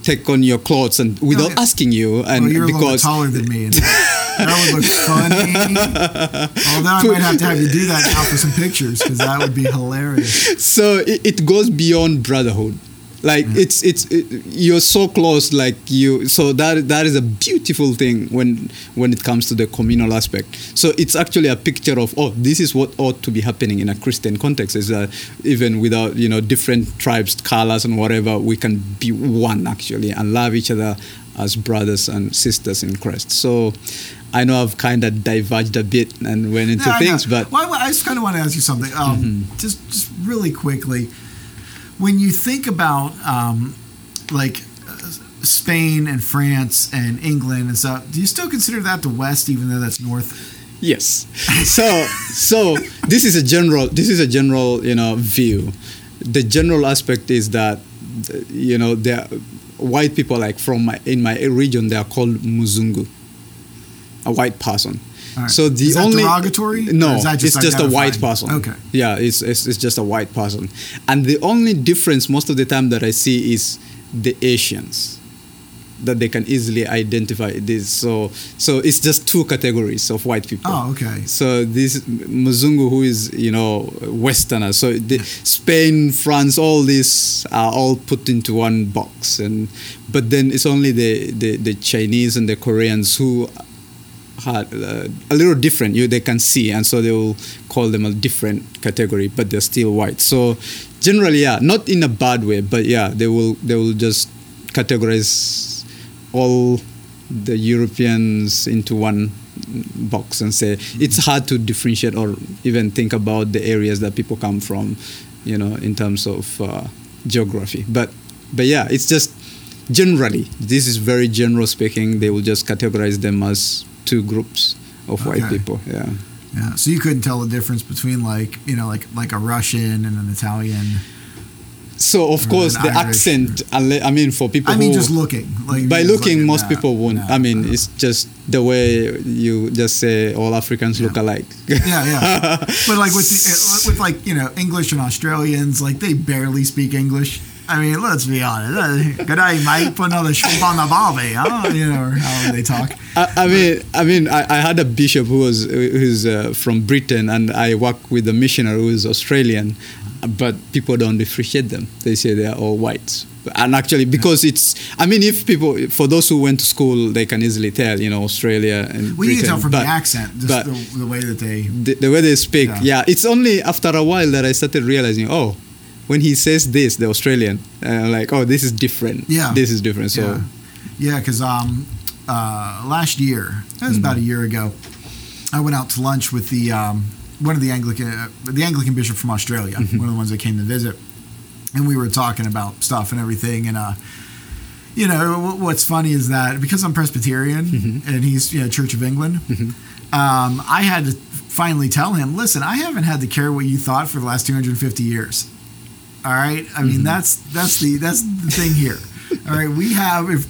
take 0.05 0.29
on 0.29 0.45
your 0.45 0.59
clothes 0.59 1.01
and 1.01 1.19
without 1.19 1.51
yeah. 1.51 1.61
asking 1.61 1.91
you, 1.91 2.19
oh, 2.19 2.25
and 2.29 2.45
well, 2.45 2.53
you're 2.53 2.65
a 2.65 2.67
little 2.69 2.99
taller 2.99 3.27
than 3.27 3.49
me. 3.49 3.65
And 3.65 3.73
that 4.39 4.71
would 4.73 4.85
look 4.85 4.93
funny. 5.09 6.77
Although 6.77 7.11
I 7.11 7.13
might 7.13 7.23
have 7.23 7.39
to 7.39 7.45
have 7.47 7.61
you 7.61 7.69
do 7.69 7.87
that 7.87 8.07
now 8.15 8.23
for 8.23 8.37
some 8.37 8.53
pictures 8.53 9.03
because 9.03 9.19
that 9.19 9.41
would 9.41 9.57
be 9.57 9.65
hilarious. 9.65 10.65
so 10.65 10.99
it, 10.99 11.27
it 11.27 11.47
goes 11.47 11.69
beyond 11.69 12.23
brotherhood 12.23 12.79
like 13.23 13.45
it's 13.51 13.83
it's 13.83 14.07
it, 14.11 14.25
you're 14.47 14.81
so 14.81 15.07
close 15.09 15.53
like 15.53 15.77
you 15.87 16.27
so 16.27 16.53
that 16.55 16.89
that 16.89 17.05
is 17.07 17.15
a 17.17 17.21
beautiful 17.23 17.93
thing 17.95 18.27
when 18.29 18.71
when 18.95 19.13
it 19.13 19.23
comes 19.23 19.47
to 19.49 19.55
the 19.55 19.67
communal 19.67 20.15
aspect 20.15 20.55
so 20.75 20.93
it's 20.97 21.15
actually 21.15 21.49
a 21.49 21.57
picture 21.57 21.99
of 22.01 22.15
oh 22.17 22.31
this 22.31 22.61
is 22.61 22.75
what 22.75 22.89
ought 22.99 23.23
to 23.23 23.31
be 23.31 23.41
happening 23.43 23.79
in 23.81 23.89
a 23.91 23.95
christian 23.95 24.39
context 24.39 24.75
is 24.75 24.89
that 24.89 25.11
even 25.45 25.81
without 25.81 26.17
you 26.17 26.29
know 26.29 26.41
different 26.41 26.89
tribes 26.99 27.35
colors 27.43 27.85
and 27.85 27.99
whatever 27.99 28.39
we 28.39 28.57
can 28.57 28.79
be 28.99 29.13
one 29.13 29.67
actually 29.67 30.11
and 30.13 30.33
love 30.33 30.55
each 30.55 30.71
other 30.71 30.97
as 31.39 31.57
brothers 31.57 32.09
and 32.09 32.35
sisters 32.35 32.83
in 32.83 32.97
christ 32.97 33.31
so 33.31 33.73
i 34.33 34.45
know 34.45 34.63
i've 34.63 34.77
kind 34.79 35.05
of 35.05 35.23
diverged 35.23 35.77
a 35.77 35.85
bit 35.85 36.19
and 36.23 36.53
went 36.55 36.71
into 36.71 36.89
Yeah, 36.89 36.99
things 36.99 37.27
but 37.27 37.47
Mm-hmm. 37.47 37.55
well, 37.71 37.75
I 37.75 37.89
just 37.89 38.05
kind 38.07 38.17
of 38.17 38.23
want 38.23 38.37
to 38.37 38.43
ask 38.43 38.55
you 38.55 38.61
something. 38.63 38.93
Um, 38.97 39.45
Just, 39.59 39.79
just 39.91 40.09
really 40.23 40.53
quickly, 40.53 41.09
when 42.01 42.19
you 42.19 42.31
think 42.31 42.67
about 42.67 43.13
um, 43.27 43.75
like 44.33 44.57
uh, 44.89 44.97
Spain 45.43 46.09
and 46.09 46.23
France 46.25 46.93
and 46.93 47.23
England 47.23 47.69
and 47.69 47.77
stuff, 47.79 48.11
do 48.11 48.21
you 48.21 48.27
still 48.27 48.49
consider 48.49 48.81
that 48.81 49.03
the 49.03 49.09
West, 49.09 49.49
even 49.49 49.69
though 49.69 49.79
that's 49.79 50.01
North? 50.01 50.57
Yes. 50.81 51.27
So 51.65 52.05
so 52.33 52.77
this 53.07 53.25
is 53.25 53.37
a 53.37 53.43
general 53.43 53.87
this 53.89 54.09
is 54.09 54.19
a 54.19 54.27
general 54.27 54.85
you 54.85 54.95
know 54.95 55.15
view. 55.17 55.73
The 56.21 56.43
general 56.43 56.87
aspect 56.87 57.31
is 57.31 57.51
that 57.51 57.79
you 58.49 58.79
know 58.79 58.95
there 58.95 59.27
white 59.77 60.15
people 60.15 60.39
like 60.39 60.59
from 60.59 60.87
my 60.87 60.99
in 61.05 61.23
my 61.23 61.39
region 61.45 61.89
they 61.89 61.97
are 61.97 62.05
called 62.05 62.37
muzungu, 62.37 63.07
a 64.25 64.33
white 64.33 64.59
person. 64.59 65.01
Right. 65.37 65.51
So 65.51 65.69
the 65.69 65.95
only 65.99 66.23
derogatory, 66.23 66.85
No, 66.87 67.19
just 67.23 67.45
it's 67.45 67.59
just 67.59 67.81
a 67.81 67.89
white 67.89 68.21
person. 68.21 68.51
Okay. 68.51 68.75
Yeah, 68.93 69.17
it's, 69.17 69.43
it's 69.43 69.67
it's 69.67 69.79
just 69.79 69.99
a 69.99 70.03
white 70.03 70.33
person, 70.33 70.69
and 71.09 71.25
the 71.25 71.39
only 71.43 71.75
difference 71.75 72.29
most 72.29 72.51
of 72.51 72.57
the 72.57 72.65
time 72.65 72.91
that 72.91 73.03
I 73.03 73.11
see 73.11 73.53
is 73.53 73.79
the 74.13 74.37
Asians 74.43 75.21
that 76.05 76.19
they 76.19 76.29
can 76.29 76.45
easily 76.47 76.87
identify 76.87 77.53
this. 77.53 77.89
So 77.89 78.31
so 78.59 78.79
it's 78.79 79.01
just 79.01 79.29
two 79.29 79.45
categories 79.45 80.11
of 80.11 80.25
white 80.27 80.47
people. 80.47 80.71
Oh, 80.73 80.91
okay. 80.93 81.23
So 81.27 81.65
this 81.65 82.01
Muzungu, 82.01 82.89
who 82.91 83.03
is 83.03 83.33
you 83.33 83.51
know 83.51 83.93
Westerner, 84.03 84.73
so 84.73 84.93
the, 84.93 85.19
Spain, 85.19 86.11
France, 86.11 86.59
all 86.59 86.83
these 86.83 87.47
are 87.53 87.73
all 87.73 87.97
put 87.97 88.29
into 88.29 88.55
one 88.55 88.87
box, 88.87 89.39
and 89.39 89.69
but 90.09 90.31
then 90.31 90.51
it's 90.51 90.67
only 90.67 90.93
the 90.93 91.31
the, 91.33 91.57
the 91.57 91.75
Chinese 91.75 92.37
and 92.37 92.49
the 92.49 92.57
Koreans 92.57 93.17
who 93.17 93.49
had 94.45 94.73
uh, 94.73 95.09
a 95.31 95.35
little 95.35 95.55
different. 95.55 95.95
You 95.95 96.09
they 96.09 96.21
can 96.21 96.39
see, 96.39 96.71
and 96.71 96.87
so 96.87 97.01
they 97.03 97.13
will 97.13 97.37
call 97.69 97.89
them 97.89 98.05
a 98.05 98.13
different 98.13 98.83
category, 98.83 99.29
but 99.29 99.51
they're 99.51 99.61
still 99.61 99.93
white. 99.93 100.21
So 100.21 100.57
generally, 101.01 101.43
yeah, 101.43 101.59
not 101.61 101.89
in 101.89 102.03
a 102.03 102.09
bad 102.09 102.45
way, 102.45 102.61
but 102.61 102.85
yeah, 102.85 103.09
they 103.09 103.27
will 103.27 103.55
they 103.63 103.75
will 103.75 103.93
just 103.93 104.29
categorize 104.73 105.85
all 106.33 106.81
the 107.31 107.57
Europeans 107.57 108.67
into 108.67 108.95
one 108.95 109.31
box 110.11 110.41
and 110.41 110.55
say 110.55 110.77
it's 110.99 111.25
hard 111.25 111.47
to 111.49 111.59
differentiate 111.59 112.17
or 112.17 112.35
even 112.65 112.91
think 112.91 113.13
about 113.13 113.53
the 113.53 113.63
areas 113.65 114.01
that 114.01 114.15
people 114.15 114.37
come 114.37 114.61
from, 114.61 114.97
you 115.45 115.57
know, 115.59 115.77
in 115.77 115.95
terms 115.95 116.27
of 116.27 116.61
uh, 116.61 116.85
geography. 117.27 117.85
But 117.89 118.11
but 118.53 118.67
yeah, 118.67 118.89
it's 118.91 119.09
just 119.09 119.35
generally 119.91 120.43
this 120.61 120.87
is 120.87 120.97
very 120.97 121.29
general 121.29 121.67
speaking. 121.67 122.21
They 122.21 122.31
will 122.31 122.43
just 122.43 122.67
categorize 122.67 123.21
them 123.21 123.43
as 123.43 123.85
two 124.11 124.23
groups 124.33 124.77
of 125.09 125.25
white 125.27 125.49
people. 125.49 125.81
Yeah. 125.87 126.09
Yeah. 126.55 126.75
So 126.75 126.91
you 126.91 126.99
couldn't 126.99 127.23
tell 127.23 127.39
the 127.41 127.49
difference 127.57 127.83
between 127.83 128.25
like 128.25 128.53
you 128.67 128.77
know 128.77 128.89
like 128.89 129.05
like 129.15 129.33
a 129.33 129.39
Russian 129.39 130.05
and 130.07 130.15
an 130.23 130.29
Italian. 130.37 130.87
so 131.97 132.33
of 132.37 132.43
course 132.49 132.75
the 132.75 132.91
Irish, 132.91 133.07
accent. 133.07 133.63
I 133.73 134.11
mean, 134.11 134.31
for 134.33 134.49
people 134.49 134.73
I 134.73 134.77
mean, 134.77 134.91
who 134.91 134.99
just 134.99 135.11
looking. 135.11 135.47
Like 135.67 135.89
by 135.89 136.03
looking, 136.03 136.45
most 136.53 136.65
yeah, 136.65 136.75
people 136.75 136.93
won't. 136.97 137.19
yeah. 137.19 137.37
I 137.37 137.39
mean, 137.39 137.59
it's 137.73 137.87
just 138.05 138.29
the 138.51 138.63
way 138.71 139.17
you 139.21 139.71
just 139.71 139.95
say 140.03 140.35
all 140.35 140.53
Africans 140.63 141.01
look 141.01 141.17
alike. 141.17 141.47
Yeah, 141.69 142.05
yeah. 142.13 142.57
But 142.89 142.97
like 143.05 143.15
with 143.15 143.29
the, 143.31 143.55
with 143.87 144.01
like 144.07 144.27
you 144.27 144.35
know 144.35 144.49
English 144.65 144.91
and 144.95 145.01
Australians, 145.01 145.81
like 145.87 145.97
they 146.05 146.15
barely 146.15 146.65
speak 146.65 146.95
English. 146.95 147.41
I 147.73 147.81
mean, 147.81 148.01
let's 148.03 148.27
be 148.27 148.43
honest. 148.43 149.21
Uh, 149.21 149.25
Good 149.25 149.37
day, 149.37 149.63
mate. 149.65 149.95
Put 149.95 150.07
another 150.07 150.35
shrimp 150.35 150.63
on 150.63 150.77
the 150.77 150.87
barbie, 150.91 151.33
huh? 151.35 151.69
You 151.73 151.87
know, 151.93 152.11
how 152.19 152.53
they 152.53 152.63
talk. 152.63 152.91
I, 153.17 153.33
I 153.37 153.47
mean, 153.47 153.83
I 153.95 154.05
mean, 154.05 154.29
I, 154.29 154.41
I 154.57 154.59
had 154.61 154.79
a 154.81 154.85
bishop 154.85 155.27
who 155.29 155.41
was 155.41 155.65
who's 155.67 156.27
uh, 156.27 156.53
from 156.53 156.83
Britain, 156.85 157.31
and 157.31 157.51
I 157.53 157.75
work 157.77 158.11
with 158.11 158.27
a 158.29 158.33
missionary 158.33 158.81
who 158.81 158.89
is 158.89 159.07
Australian, 159.07 159.77
but 160.39 160.55
people 160.73 160.97
don't 160.97 161.21
appreciate 161.23 161.69
them. 161.69 161.87
They 162.05 162.17
say 162.17 162.35
they 162.35 162.47
are 162.47 162.57
all 162.57 162.77
whites, 162.77 163.25
and 163.55 163.75
actually, 163.77 164.05
because 164.05 164.43
it's, 164.45 164.75
I 164.99 165.07
mean, 165.07 165.23
if 165.23 165.47
people, 165.47 165.77
for 165.91 166.07
those 166.09 166.29
who 166.29 166.41
went 166.43 166.59
to 166.61 166.67
school, 166.67 167.11
they 167.13 167.25
can 167.25 167.41
easily 167.43 167.71
tell, 167.71 168.01
you 168.01 168.11
know, 168.11 168.25
Australia 168.25 168.89
and 168.93 169.17
We 169.17 169.29
need 169.29 169.41
to 169.41 169.47
tell 169.47 169.59
from 169.59 169.71
but 169.71 169.83
the 169.83 169.87
accent, 169.87 170.33
just 170.35 170.49
but- 170.49 170.67
the, 170.67 170.99
the 170.99 171.07
way 171.07 171.21
that 171.21 171.39
they. 171.39 171.63
the, 171.63 171.95
the 171.95 172.11
way 172.11 172.21
they 172.21 172.35
speak. 172.37 172.69
Yeah. 172.69 172.81
Yeah. 172.83 173.05
it's 173.13 173.25
only 173.25 173.63
after 173.63 173.91
a 173.95 174.03
while 174.03 174.29
that 174.33 174.45
I 174.45 174.53
started 174.53 174.83
realizing, 174.83 175.29
oh, 175.31 175.57
when 176.11 176.21
he 176.21 176.35
says 176.35 176.73
this, 176.73 176.97
the 176.97 177.07
Australian, 177.07 177.61
uh, 177.87 178.09
like, 178.09 178.33
oh, 178.33 178.45
this 178.45 178.65
is 178.65 178.73
different. 178.73 179.27
Yeah. 179.29 179.53
this 179.55 179.71
is 179.71 179.81
different. 179.81 180.11
So. 180.11 180.23
Yeah, 180.23 180.41
yeah, 180.99 181.19
because 181.21 181.41
um, 181.41 181.87
uh, 182.29 182.83
last 182.85 183.21
year, 183.21 183.63
that 183.79 183.91
was 183.91 183.97
about 183.97 184.17
a 184.17 184.21
year 184.21 184.43
ago, 184.43 184.73
I 185.53 185.61
went 185.61 185.77
out 185.77 185.89
to 185.91 186.03
lunch 186.03 186.33
with 186.33 186.51
the 186.51 186.73
um, 186.73 187.05
one 187.39 187.55
of 187.55 187.63
the 187.63 187.71
Anglican 187.71 188.09
uh, 188.09 188.27
the 188.43 188.65
Anglican 188.65 188.93
bishop 188.95 189.19
from 189.19 189.31
Australia, 189.31 189.77
one 189.77 190.09
of 190.09 190.15
the 190.15 190.17
ones 190.17 190.31
that 190.31 190.41
came 190.41 190.57
to 190.57 190.65
visit, 190.65 190.97
and 191.77 191.87
we 191.87 191.97
were 191.97 192.09
talking 192.09 192.47
about 192.49 192.83
stuff 192.83 193.13
and 193.13 193.21
everything, 193.21 193.69
and 193.69 193.77
uh, 193.77 193.93
you 194.97 195.07
know 195.07 195.35
wh- 195.39 195.63
what's 195.63 195.85
funny 195.85 196.11
is 196.11 196.29
that 196.29 196.61
because 196.61 196.83
I'm 196.83 196.93
Presbyterian 196.93 197.67
and 198.09 198.25
he's 198.25 198.53
you 198.53 198.61
know 198.63 198.69
Church 198.69 198.95
of 198.95 199.03
England, 199.05 199.37
um, 200.13 200.61
I 200.67 200.83
had 200.83 201.05
to 201.05 201.13
finally 201.13 201.89
tell 201.89 202.15
him, 202.15 202.37
listen, 202.37 202.65
I 202.65 202.77
haven't 202.79 203.05
had 203.05 203.21
to 203.21 203.29
care 203.29 203.53
what 203.53 203.65
you 203.67 203.79
thought 203.79 204.09
for 204.09 204.19
the 204.19 204.27
last 204.27 204.45
250 204.49 205.05
years. 205.05 205.47
All 206.25 206.33
right, 206.33 206.67
I 206.77 206.83
mean 206.83 207.03
that's 207.05 207.37
that's 207.53 207.81
the 207.81 207.97
that's 207.97 208.23
the 208.23 208.51
thing 208.51 208.75
here. 208.75 208.99
All 209.49 209.57
right, 209.57 209.69
we 209.69 209.95
have 209.95 210.29
if 210.31 210.47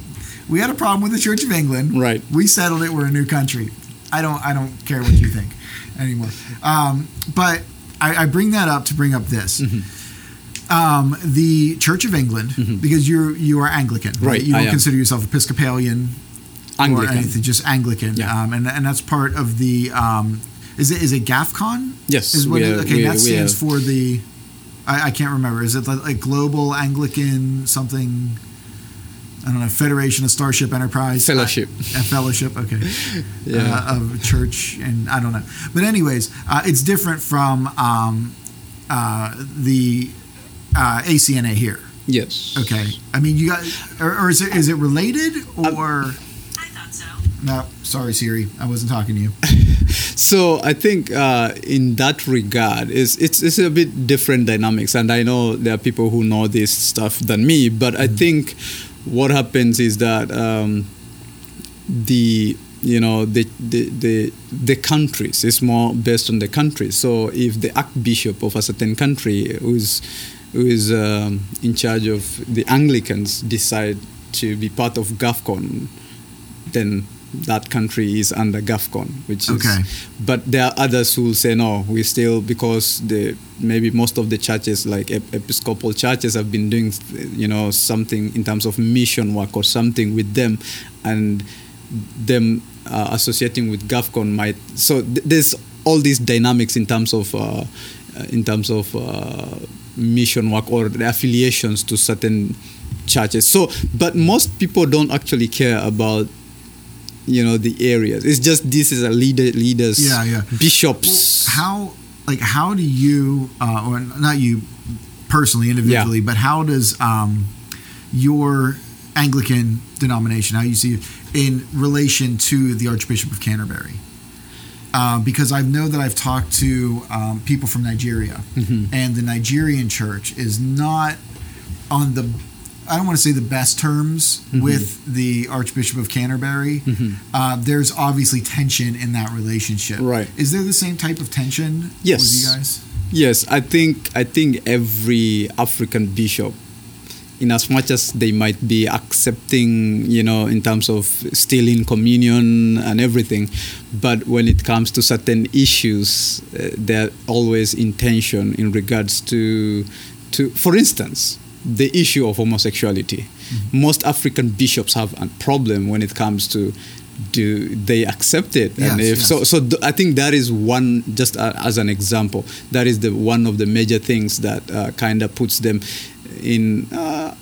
we 0.48 0.58
had 0.60 0.70
a 0.70 0.74
problem 0.74 1.02
with 1.02 1.12
the 1.12 1.18
Church 1.18 1.44
of 1.44 1.52
England, 1.52 1.98
Right. 2.00 2.22
We 2.32 2.46
settled 2.46 2.82
it. 2.82 2.90
We're 2.90 3.06
a 3.06 3.10
new 3.10 3.24
country. 3.26 3.68
I 4.12 4.20
don't 4.22 4.44
I 4.44 4.52
don't 4.52 4.72
care 4.86 5.00
what 5.02 5.12
you 5.12 5.28
think 5.28 5.52
anymore. 5.98 6.28
Um, 6.62 7.06
but 7.34 7.62
I, 8.00 8.22
I 8.24 8.26
bring 8.26 8.50
that 8.52 8.66
up 8.68 8.86
to 8.86 8.94
bring 8.94 9.14
up 9.14 9.26
this. 9.26 9.60
Mm-hmm. 9.60 10.72
Um, 10.72 11.16
the 11.24 11.76
Church 11.78 12.04
of 12.04 12.14
England, 12.14 12.52
because 12.80 13.08
you're 13.08 13.32
you 13.36 13.58
are 13.60 13.66
Anglican, 13.68 14.12
Right, 14.20 14.40
You 14.42 14.52
don't 14.54 14.68
consider 14.70 14.96
yourself 14.96 15.24
Episcopalian 15.24 16.10
or 16.78 16.82
Anglican. 16.84 17.16
anything, 17.18 17.42
just 17.42 17.66
Anglican. 17.66 18.14
Yeah. 18.14 18.42
Um, 18.42 18.52
and 18.52 18.66
and 18.68 18.86
that's 18.86 19.00
part 19.00 19.34
of 19.36 19.58
the. 19.58 19.90
Um, 19.92 20.40
is 20.78 20.90
it 20.92 21.02
is 21.02 21.12
it 21.12 21.24
GAFCON? 21.24 21.92
Yes, 22.06 22.34
Is 22.34 22.48
what 22.48 22.62
it- 22.62 22.78
okay, 22.80 23.02
that 23.02 23.18
stands 23.18 23.52
for 23.58 23.78
the. 23.78 24.20
I, 24.86 25.08
I 25.08 25.10
can't 25.10 25.32
remember. 25.32 25.62
Is 25.62 25.74
it 25.74 25.86
like, 25.86 26.02
like 26.02 26.20
Global 26.20 26.74
Anglican 26.74 27.66
something? 27.66 28.30
I 29.42 29.52
don't 29.52 29.60
know. 29.60 29.68
Federation 29.68 30.24
of 30.26 30.30
Starship 30.30 30.72
Enterprise 30.72 31.26
Fellowship. 31.26 31.68
A 31.70 32.02
fellowship. 32.02 32.56
Okay. 32.56 32.80
Yeah. 33.46 33.82
Uh, 33.88 33.96
of 33.96 34.22
church 34.22 34.78
and 34.82 35.08
I 35.08 35.18
don't 35.18 35.32
know. 35.32 35.42
But 35.74 35.82
anyways, 35.84 36.30
uh, 36.48 36.62
it's 36.66 36.82
different 36.82 37.20
from 37.22 37.66
um, 37.78 38.34
uh, 38.90 39.34
the 39.56 40.10
uh, 40.76 41.02
ACNA 41.04 41.54
here. 41.54 41.80
Yes. 42.06 42.54
Okay. 42.60 42.86
I 43.14 43.20
mean, 43.20 43.36
you 43.36 43.48
got, 43.48 43.64
or, 44.00 44.26
or 44.26 44.30
is 44.30 44.42
it 44.42 44.54
is 44.54 44.68
it 44.68 44.74
related 44.76 45.34
Um, 45.56 45.74
or? 45.76 46.02
I 46.58 46.66
thought 46.68 46.92
so. 46.92 47.06
No, 47.42 47.64
sorry, 47.82 48.12
Siri. 48.12 48.48
I 48.60 48.68
wasn't 48.68 48.90
talking 48.92 49.14
to 49.16 49.20
you. 49.20 49.32
So 50.20 50.60
I 50.62 50.74
think 50.74 51.10
uh, 51.10 51.54
in 51.66 51.94
that 51.96 52.26
regard, 52.26 52.90
it's, 52.90 53.16
it's 53.16 53.42
it's 53.42 53.58
a 53.58 53.70
bit 53.70 54.06
different 54.06 54.46
dynamics, 54.46 54.94
and 54.94 55.10
I 55.10 55.22
know 55.22 55.56
there 55.56 55.72
are 55.72 55.78
people 55.78 56.10
who 56.10 56.24
know 56.24 56.46
this 56.46 56.76
stuff 56.76 57.18
than 57.20 57.46
me. 57.46 57.70
But 57.70 57.98
I 57.98 58.06
think 58.06 58.54
what 59.06 59.30
happens 59.30 59.80
is 59.80 59.96
that 59.96 60.30
um, 60.30 60.86
the 61.88 62.54
you 62.82 63.00
know 63.00 63.24
the, 63.24 63.44
the 63.58 63.88
the 63.88 64.32
the 64.52 64.76
countries 64.76 65.42
is 65.42 65.62
more 65.62 65.94
based 65.94 66.28
on 66.28 66.38
the 66.38 66.48
countries. 66.48 66.98
So 66.98 67.28
if 67.32 67.58
the 67.62 67.72
archbishop 67.74 68.42
of 68.42 68.56
a 68.56 68.60
certain 68.60 68.96
country 68.96 69.56
who 69.58 69.74
is 69.74 70.02
who 70.52 70.66
is 70.66 70.92
um, 70.92 71.46
in 71.62 71.72
charge 71.74 72.06
of 72.06 72.44
the 72.46 72.66
Anglicans 72.68 73.40
decide 73.40 73.96
to 74.32 74.54
be 74.54 74.68
part 74.68 74.98
of 74.98 75.06
GAFCON, 75.16 75.88
then 76.72 77.06
that 77.32 77.70
country 77.70 78.18
is 78.18 78.32
under 78.32 78.60
GAFCON, 78.60 79.08
which 79.28 79.48
is. 79.48 79.56
Okay. 79.56 79.82
But 80.24 80.44
there 80.50 80.64
are 80.64 80.74
others 80.76 81.14
who 81.14 81.24
will 81.24 81.34
say 81.34 81.54
no. 81.54 81.84
We 81.88 82.02
still 82.02 82.40
because 82.40 83.00
the 83.06 83.36
maybe 83.60 83.90
most 83.90 84.18
of 84.18 84.30
the 84.30 84.38
churches, 84.38 84.86
like 84.86 85.10
ep- 85.10 85.32
Episcopal 85.32 85.92
churches, 85.92 86.34
have 86.34 86.50
been 86.50 86.70
doing, 86.70 86.92
you 87.32 87.48
know, 87.48 87.70
something 87.70 88.34
in 88.34 88.44
terms 88.44 88.66
of 88.66 88.78
mission 88.78 89.34
work 89.34 89.56
or 89.56 89.64
something 89.64 90.14
with 90.14 90.34
them, 90.34 90.58
and 91.04 91.44
them 92.18 92.62
uh, 92.86 93.08
associating 93.12 93.70
with 93.70 93.88
GAFCON 93.88 94.34
might. 94.34 94.56
So 94.74 95.02
th- 95.02 95.24
there's 95.24 95.54
all 95.84 95.98
these 96.00 96.18
dynamics 96.18 96.76
in 96.76 96.86
terms 96.86 97.12
of. 97.14 97.34
Uh, 97.34 97.64
uh, 98.18 98.24
in 98.30 98.42
terms 98.42 98.70
of 98.70 98.92
uh, 98.96 99.46
mission 99.96 100.50
work 100.50 100.68
or 100.70 100.88
the 100.88 101.08
affiliations 101.08 101.84
to 101.84 101.96
certain 101.96 102.56
churches. 103.06 103.46
So, 103.46 103.70
but 103.96 104.16
most 104.16 104.58
people 104.58 104.84
don't 104.86 105.12
actually 105.12 105.46
care 105.46 105.78
about 105.86 106.26
you 107.26 107.44
know 107.44 107.56
the 107.58 107.74
areas. 107.92 108.24
It's 108.24 108.38
just 108.38 108.70
this 108.70 108.92
is 108.92 109.02
a 109.02 109.10
leader 109.10 109.44
leaders, 109.44 109.98
Yeah, 110.04 110.24
yeah. 110.24 110.42
bishops. 110.58 111.46
How 111.48 111.92
like 112.26 112.40
how 112.40 112.74
do 112.74 112.82
you 112.82 113.50
uh, 113.60 113.86
or 113.88 114.00
not 114.00 114.38
you 114.38 114.62
personally 115.28 115.70
individually, 115.70 116.20
but 116.20 116.36
how 116.36 116.62
does 116.64 117.00
um, 117.00 117.46
your 118.12 118.76
Anglican 119.16 119.80
denomination 119.98 120.56
how 120.56 120.62
you 120.62 120.74
see 120.74 120.94
it 120.94 121.00
in 121.34 121.66
relation 121.74 122.36
to 122.38 122.74
the 122.74 122.88
Archbishop 122.88 123.30
of 123.30 123.40
Canterbury? 123.40 123.94
Uh, 124.92 125.20
because 125.20 125.52
I 125.52 125.62
know 125.62 125.86
that 125.86 126.00
I've 126.00 126.16
talked 126.16 126.52
to 126.54 127.02
um, 127.10 127.40
people 127.44 127.68
from 127.68 127.84
Nigeria, 127.84 128.40
and 128.56 129.14
the 129.14 129.22
Nigerian 129.22 129.88
church 129.88 130.36
is 130.36 130.58
not 130.58 131.14
on 131.92 132.14
the 132.14 132.28
I 132.88 132.96
don't 132.96 133.06
want 133.06 133.18
to 133.18 133.22
say 133.22 133.32
the 133.32 133.40
best 133.58 133.78
terms 133.78 134.44
with 134.52 135.04
the 135.06 135.46
Archbishop 135.48 135.98
of 135.98 136.08
Canterbury. 136.08 136.82
Uh, 137.32 137.56
there's 137.60 137.92
obviously 137.92 138.40
tension 138.40 138.96
in 138.96 139.12
that 139.12 139.30
relationship. 139.30 139.98
Right. 140.00 140.28
Is 140.36 140.50
there 140.52 140.62
the 140.64 140.72
same 140.72 140.96
type 140.96 141.20
of 141.20 141.30
tension 141.30 141.90
Yes. 142.02 142.20
with 142.20 142.32
you 142.40 142.46
guys? 142.56 142.84
Yes, 143.12 143.46
I 143.48 143.60
think 143.60 144.10
I 144.16 144.24
think 144.24 144.60
every 144.68 145.48
African 145.58 146.06
bishop, 146.06 146.52
in 147.40 147.50
as 147.52 147.68
much 147.70 147.90
as 147.90 148.12
they 148.12 148.32
might 148.32 148.58
be 148.68 148.86
accepting, 148.88 150.06
you 150.10 150.22
know, 150.22 150.46
in 150.46 150.60
terms 150.62 150.88
of 150.88 151.06
still 151.32 151.66
in 151.68 151.84
communion 151.84 152.78
and 152.78 153.00
everything, 153.00 153.48
but 153.92 154.26
when 154.26 154.46
it 154.48 154.62
comes 154.64 154.90
to 154.92 155.02
certain 155.02 155.46
issues, 155.52 156.40
uh, 156.54 156.70
they're 156.78 157.10
always 157.26 157.72
in 157.74 157.92
tension 157.94 158.54
in 158.54 158.70
regards 158.72 159.20
to, 159.22 159.84
to, 160.32 160.50
for 160.50 160.76
instance, 160.76 161.38
the 161.64 161.90
issue 161.98 162.28
of 162.28 162.36
homosexuality. 162.36 163.26
Most 163.72 164.04
African 164.04 164.50
bishops 164.50 164.94
have 164.94 165.12
a 165.20 165.26
problem 165.38 165.88
when 165.88 166.02
it 166.02 166.14
comes 166.14 166.48
to 166.48 166.72
do 167.32 167.74
they 167.76 168.06
accept 168.06 168.56
it 168.56 168.78
and 168.78 168.98
if 168.98 169.18
yes. 169.18 169.28
so 169.28 169.44
so 169.44 169.60
th- 169.60 169.74
i 169.82 169.92
think 169.92 170.16
that 170.16 170.32
is 170.32 170.50
one 170.50 171.04
just 171.12 171.36
uh, 171.36 171.52
as 171.56 171.76
an 171.76 171.90
example 171.90 172.46
that 172.72 172.86
is 172.86 173.00
the 173.00 173.10
one 173.10 173.46
of 173.46 173.58
the 173.58 173.66
major 173.66 173.98
things 173.98 174.38
that 174.38 174.62
uh, 174.70 174.90
kind 174.92 175.20
of 175.20 175.34
puts 175.34 175.58
them 175.58 175.82
in 176.42 176.86
uh, 176.94 177.34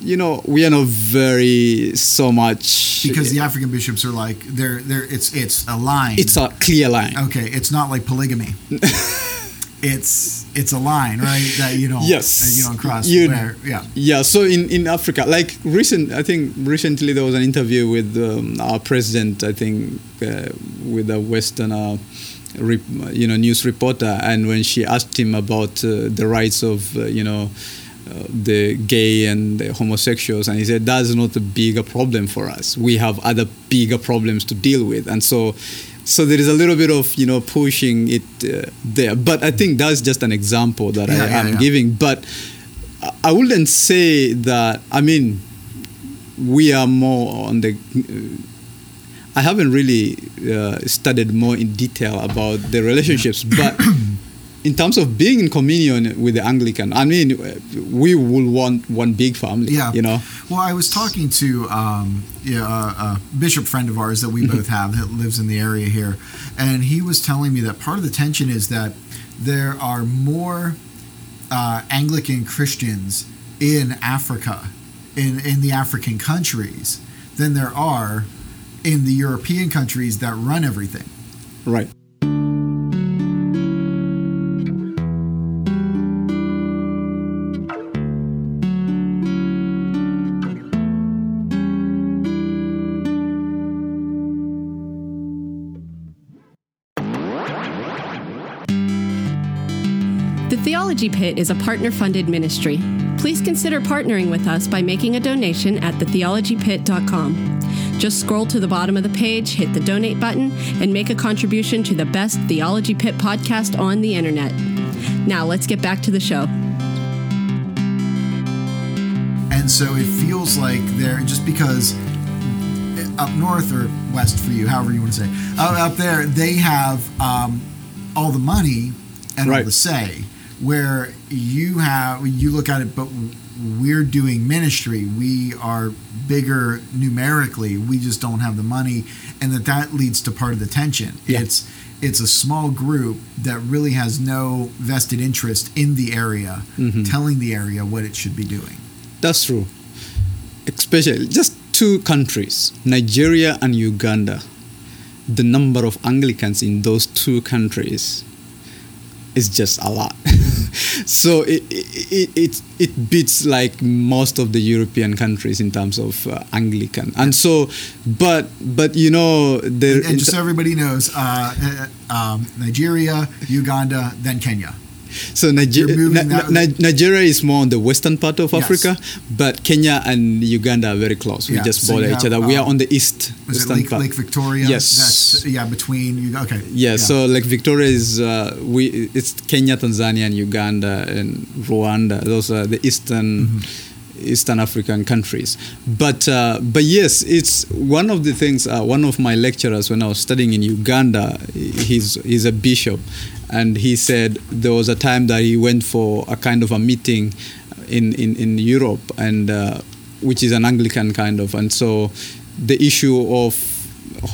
you 0.00 0.16
know 0.16 0.42
we 0.46 0.64
are 0.64 0.70
not 0.70 0.86
very 0.86 1.92
so 1.94 2.32
much 2.32 3.02
Because 3.02 3.30
the 3.30 3.40
African 3.40 3.70
bishops 3.70 4.04
are 4.04 4.10
like 4.10 4.38
they're 4.44 4.80
they're 4.80 5.04
it's 5.04 5.34
it's 5.34 5.66
a 5.68 5.76
line. 5.76 6.18
it's 6.18 6.36
a 6.36 6.48
clear 6.60 6.88
line 6.88 7.16
okay. 7.26 7.46
It's 7.46 7.70
not 7.70 7.90
like 7.90 8.04
polygamy. 8.06 8.54
it's 9.82 10.39
it's 10.54 10.72
a 10.72 10.78
line, 10.78 11.18
right? 11.20 11.48
That 11.58 11.76
you 11.78 11.88
don't 11.88 12.02
Yes. 12.02 12.26
that 12.40 12.56
you 12.58 12.64
don't 12.68 12.76
cross. 12.78 13.06
You- 13.06 13.28
where, 13.28 13.56
yeah. 13.64 13.84
Yeah, 13.94 14.22
so 14.22 14.42
in, 14.42 14.68
in 14.70 14.86
Africa, 14.86 15.24
like 15.26 15.56
recent, 15.64 16.12
I 16.12 16.22
think 16.22 16.52
recently 16.58 17.12
there 17.12 17.24
was 17.24 17.34
an 17.34 17.42
interview 17.42 17.88
with 17.88 18.16
um, 18.16 18.60
our 18.60 18.78
president, 18.80 19.42
I 19.44 19.52
think, 19.52 20.00
uh, 20.22 20.48
with 20.84 21.08
a 21.10 21.20
Western, 21.20 21.72
uh, 21.72 21.96
rep, 22.58 22.80
you 23.12 23.26
know, 23.28 23.36
news 23.36 23.64
reporter, 23.64 24.18
and 24.22 24.48
when 24.48 24.62
she 24.64 24.84
asked 24.84 25.18
him 25.18 25.34
about 25.34 25.84
uh, 25.84 26.08
the 26.08 26.26
rights 26.26 26.62
of, 26.64 26.96
uh, 26.96 27.04
you 27.04 27.22
know, 27.22 27.48
uh, 28.10 28.24
the 28.42 28.74
gay 28.76 29.26
and 29.26 29.60
the 29.60 29.72
homosexuals, 29.72 30.48
and 30.48 30.58
he 30.58 30.64
said 30.64 30.84
that's 30.84 31.14
not 31.14 31.36
a 31.36 31.40
bigger 31.40 31.82
problem 31.84 32.26
for 32.26 32.48
us. 32.48 32.76
We 32.76 32.96
have 32.96 33.20
other 33.20 33.46
bigger 33.68 33.98
problems 33.98 34.44
to 34.46 34.54
deal 34.54 34.84
with, 34.84 35.06
and 35.06 35.22
so. 35.22 35.54
So 36.10 36.24
there 36.26 36.40
is 36.40 36.48
a 36.48 36.52
little 36.60 36.76
bit 36.76 36.90
of 36.90 37.14
you 37.14 37.26
know 37.30 37.40
pushing 37.40 38.08
it 38.18 38.26
uh, 38.42 38.66
there, 38.84 39.14
but 39.14 39.38
I 39.44 39.50
think 39.52 39.78
that's 39.78 40.00
just 40.02 40.22
an 40.22 40.32
example 40.32 40.90
that 40.98 41.08
Yeah, 41.08 41.24
I 41.24 41.28
am 41.40 41.48
yeah. 41.48 41.58
giving. 41.64 41.92
But 42.06 42.18
I- 43.02 43.14
I 43.28 43.32
wouldn't 43.32 43.68
say 43.68 44.34
that. 44.50 44.80
I 44.90 45.00
mean, 45.00 45.40
we 46.56 46.72
are 46.72 46.86
more 46.86 47.46
on 47.48 47.60
the. 47.62 47.70
Uh, 47.94 48.42
I 49.38 49.42
haven't 49.42 49.70
really 49.72 50.16
uh, 50.52 50.78
studied 50.86 51.30
more 51.32 51.56
in 51.56 51.72
detail 51.74 52.18
about 52.20 52.58
the 52.72 52.80
relationships, 52.82 53.44
but 53.44 53.78
in 54.62 54.74
terms 54.74 54.98
of 54.98 55.16
being 55.16 55.40
in 55.40 55.48
communion 55.48 56.20
with 56.20 56.34
the 56.34 56.44
Anglican, 56.44 56.92
I 56.92 57.04
mean, 57.04 57.38
we 57.90 58.14
will 58.14 58.50
want 58.50 58.90
one 58.90 59.14
big 59.14 59.36
family. 59.36 59.72
Yeah. 59.72 59.92
You 59.92 60.02
know. 60.02 60.18
Well, 60.50 60.60
I 60.60 60.72
was 60.72 60.90
talking 60.90 61.30
to 61.30 61.68
um, 61.70 62.24
yeah, 62.42 62.62
a, 62.62 63.14
a 63.14 63.20
bishop 63.38 63.64
friend 63.64 63.88
of 63.88 63.98
ours 63.98 64.20
that 64.20 64.30
we 64.30 64.46
both 64.46 64.68
have 64.68 64.96
that 64.96 65.10
lives 65.10 65.38
in 65.38 65.46
the 65.46 65.58
area 65.58 65.86
here, 65.86 66.16
and 66.58 66.84
he 66.84 67.00
was 67.00 67.24
telling 67.24 67.52
me 67.54 67.60
that 67.60 67.78
part 67.78 67.98
of 67.98 68.04
the 68.04 68.10
tension 68.10 68.50
is 68.50 68.68
that 68.68 68.92
there 69.38 69.76
are 69.80 70.02
more 70.02 70.74
uh, 71.50 71.82
Anglican 71.90 72.44
Christians 72.44 73.26
in 73.60 73.96
Africa, 74.02 74.68
in 75.16 75.40
in 75.40 75.62
the 75.62 75.72
African 75.72 76.18
countries, 76.18 77.00
than 77.36 77.54
there 77.54 77.72
are 77.74 78.24
in 78.84 79.04
the 79.04 79.12
European 79.12 79.70
countries 79.70 80.18
that 80.18 80.34
run 80.34 80.64
everything. 80.64 81.08
Right. 81.64 81.88
The 101.00 101.08
Theology 101.08 101.24
Pit 101.24 101.38
is 101.38 101.48
a 101.48 101.54
partner 101.54 101.90
funded 101.90 102.28
ministry. 102.28 102.78
Please 103.16 103.40
consider 103.40 103.80
partnering 103.80 104.30
with 104.30 104.46
us 104.46 104.68
by 104.68 104.82
making 104.82 105.16
a 105.16 105.20
donation 105.20 105.78
at 105.78 105.94
thetheologypit.com. 105.94 107.60
Just 107.98 108.20
scroll 108.20 108.44
to 108.44 108.60
the 108.60 108.68
bottom 108.68 108.98
of 108.98 109.02
the 109.02 109.08
page, 109.08 109.54
hit 109.54 109.72
the 109.72 109.80
donate 109.80 110.20
button, 110.20 110.52
and 110.82 110.92
make 110.92 111.08
a 111.08 111.14
contribution 111.14 111.82
to 111.84 111.94
the 111.94 112.04
best 112.04 112.38
Theology 112.40 112.94
Pit 112.94 113.14
podcast 113.14 113.78
on 113.78 114.02
the 114.02 114.14
internet. 114.14 114.52
Now, 115.26 115.46
let's 115.46 115.66
get 115.66 115.80
back 115.80 116.02
to 116.02 116.10
the 116.10 116.20
show. 116.20 116.42
And 119.50 119.70
so 119.70 119.94
it 119.94 120.04
feels 120.04 120.58
like 120.58 120.84
they're 120.98 121.20
just 121.20 121.46
because 121.46 121.94
up 123.18 123.30
north 123.36 123.72
or 123.72 123.90
west 124.12 124.38
for 124.38 124.50
you, 124.50 124.68
however 124.68 124.92
you 124.92 125.00
want 125.00 125.14
to 125.14 125.20
say, 125.20 125.30
uh, 125.58 125.86
up 125.86 125.96
there 125.96 126.26
they 126.26 126.56
have 126.56 127.08
um, 127.18 127.58
all 128.14 128.32
the 128.32 128.38
money 128.38 128.92
and 129.38 129.50
all 129.50 129.64
the 129.64 129.72
say. 129.72 130.24
Where 130.62 131.12
you 131.28 131.78
have, 131.78 132.26
you 132.26 132.50
look 132.50 132.68
at 132.68 132.82
it, 132.82 132.94
but 132.94 133.08
we're 133.78 134.04
doing 134.04 134.46
ministry. 134.46 135.06
We 135.06 135.54
are 135.54 135.90
bigger 136.28 136.80
numerically. 136.94 137.76
We 137.76 137.98
just 137.98 138.20
don't 138.20 138.40
have 138.40 138.56
the 138.56 138.62
money, 138.62 139.04
and 139.40 139.52
that 139.52 139.64
that 139.66 139.92
leads 139.92 140.20
to 140.22 140.30
part 140.30 140.52
of 140.52 140.60
the 140.60 140.66
tension. 140.66 141.18
Yeah. 141.26 141.40
It's 141.40 141.68
it's 142.02 142.20
a 142.20 142.26
small 142.26 142.70
group 142.70 143.18
that 143.38 143.58
really 143.60 143.92
has 143.92 144.18
no 144.18 144.70
vested 144.78 145.20
interest 145.20 145.70
in 145.76 145.96
the 145.96 146.14
area, 146.14 146.62
mm-hmm. 146.78 147.02
telling 147.04 147.38
the 147.38 147.54
area 147.54 147.84
what 147.84 148.04
it 148.04 148.16
should 148.16 148.34
be 148.34 148.44
doing. 148.44 148.76
That's 149.20 149.44
true. 149.44 149.66
Especially 150.66 151.26
just 151.26 151.54
two 151.72 152.00
countries, 152.00 152.72
Nigeria 152.84 153.58
and 153.60 153.74
Uganda. 153.74 154.40
The 155.28 155.44
number 155.44 155.84
of 155.84 155.98
Anglicans 156.04 156.62
in 156.62 156.82
those 156.82 157.06
two 157.06 157.42
countries 157.42 158.24
is 159.34 159.48
just 159.48 159.82
a 159.82 159.90
lot. 159.90 160.14
so 161.06 161.42
it, 161.42 161.62
it, 161.70 162.30
it, 162.36 162.62
it 162.78 163.10
beats 163.10 163.44
like 163.46 163.80
most 163.82 164.38
of 164.38 164.52
the 164.52 164.60
European 164.60 165.16
countries 165.16 165.60
in 165.60 165.70
terms 165.70 165.98
of 165.98 166.26
uh, 166.26 166.42
Anglican. 166.52 167.12
And 167.16 167.34
so, 167.34 167.70
but, 168.06 168.48
but 168.60 168.94
you 168.94 169.10
know, 169.10 169.58
the, 169.58 170.02
and 170.06 170.18
just 170.18 170.30
so 170.30 170.38
everybody 170.38 170.74
knows, 170.74 171.10
uh, 171.14 171.54
uh, 172.10 172.14
um, 172.14 172.46
Nigeria, 172.58 173.28
Uganda, 173.48 174.12
then 174.16 174.38
Kenya. 174.40 174.74
So 175.34 175.50
Niger- 175.52 175.86
You're 175.88 175.96
moving 175.96 176.28
Ni- 176.28 176.34
that- 176.34 176.50
Ni- 176.50 176.74
Nigeria 176.78 177.22
is 177.22 177.42
more 177.42 177.62
on 177.62 177.68
the 177.70 177.78
western 177.78 178.16
part 178.18 178.38
of 178.40 178.52
Yes. 178.52 178.62
Africa, 178.62 178.96
but 179.36 179.62
Kenya 179.64 180.02
and 180.06 180.42
Uganda 180.44 180.88
are 180.92 180.96
very 180.96 181.16
close. 181.16 181.48
We 181.48 181.56
Yeah, 181.56 181.64
just 181.64 181.80
so 181.86 181.92
border 181.94 182.08
each 182.08 182.22
have, 182.22 182.32
other. 182.32 182.40
we 182.40 182.56
are 182.56 182.62
um, 182.64 182.70
on 182.70 182.78
the 182.78 182.88
east 182.94 183.32
Was 183.46 183.56
it 183.56 183.60
western 183.60 183.76
Lake, 183.76 183.90
part. 183.90 184.02
Lake 184.02 184.14
Victoria? 184.14 184.66
Yes. 184.68 184.86
That's, 184.96 185.46
yeah, 185.46 185.64
between 185.64 186.18
you. 186.22 186.36
Okay. 186.38 186.60
yeah, 186.74 186.96
so 186.96 187.26
Lake 187.26 187.44
Victoria 187.46 187.88
is 187.88 188.20
uh, 188.20 188.56
we 188.64 189.08
it's 189.14 189.32
Kenya, 189.46 189.76
Tanzania, 189.76 190.26
and 190.26 190.34
Uganda 190.34 191.04
and 191.08 191.46
Rwanda. 191.68 192.20
Those 192.24 192.50
are 192.50 192.66
the 192.66 192.78
eastern 192.86 193.46
Mm-hmm. 193.46 193.89
Eastern 194.20 194.60
African 194.60 195.04
countries. 195.04 195.56
But 195.86 196.28
uh, 196.28 196.58
but 196.62 196.84
yes, 196.84 197.22
it's 197.22 197.68
one 197.70 198.10
of 198.10 198.24
the 198.24 198.32
things. 198.32 198.66
Uh, 198.66 198.82
one 198.82 199.04
of 199.04 199.18
my 199.18 199.34
lecturers 199.34 199.90
when 199.90 200.02
I 200.02 200.08
was 200.08 200.18
studying 200.18 200.52
in 200.52 200.62
Uganda, 200.62 201.38
he's 201.52 202.14
he's 202.22 202.44
a 202.44 202.52
bishop, 202.52 203.00
and 203.52 203.76
he 203.76 203.96
said 203.96 204.34
there 204.50 204.72
was 204.72 204.88
a 204.88 204.96
time 204.96 205.26
that 205.28 205.42
he 205.42 205.56
went 205.56 205.84
for 205.84 206.24
a 206.28 206.36
kind 206.36 206.62
of 206.62 206.70
a 206.70 206.78
meeting 206.78 207.34
in 207.88 208.14
in, 208.14 208.36
in 208.36 208.58
Europe 208.58 209.00
and. 209.18 209.50
Uh, 209.50 209.80
which 210.22 210.42
is 210.42 210.52
an 210.52 210.66
Anglican 210.66 211.14
kind 211.14 211.40
of, 211.40 211.54
and 211.54 211.72
so 211.72 212.10
the 212.58 212.76
issue 212.86 213.26
of 213.34 213.56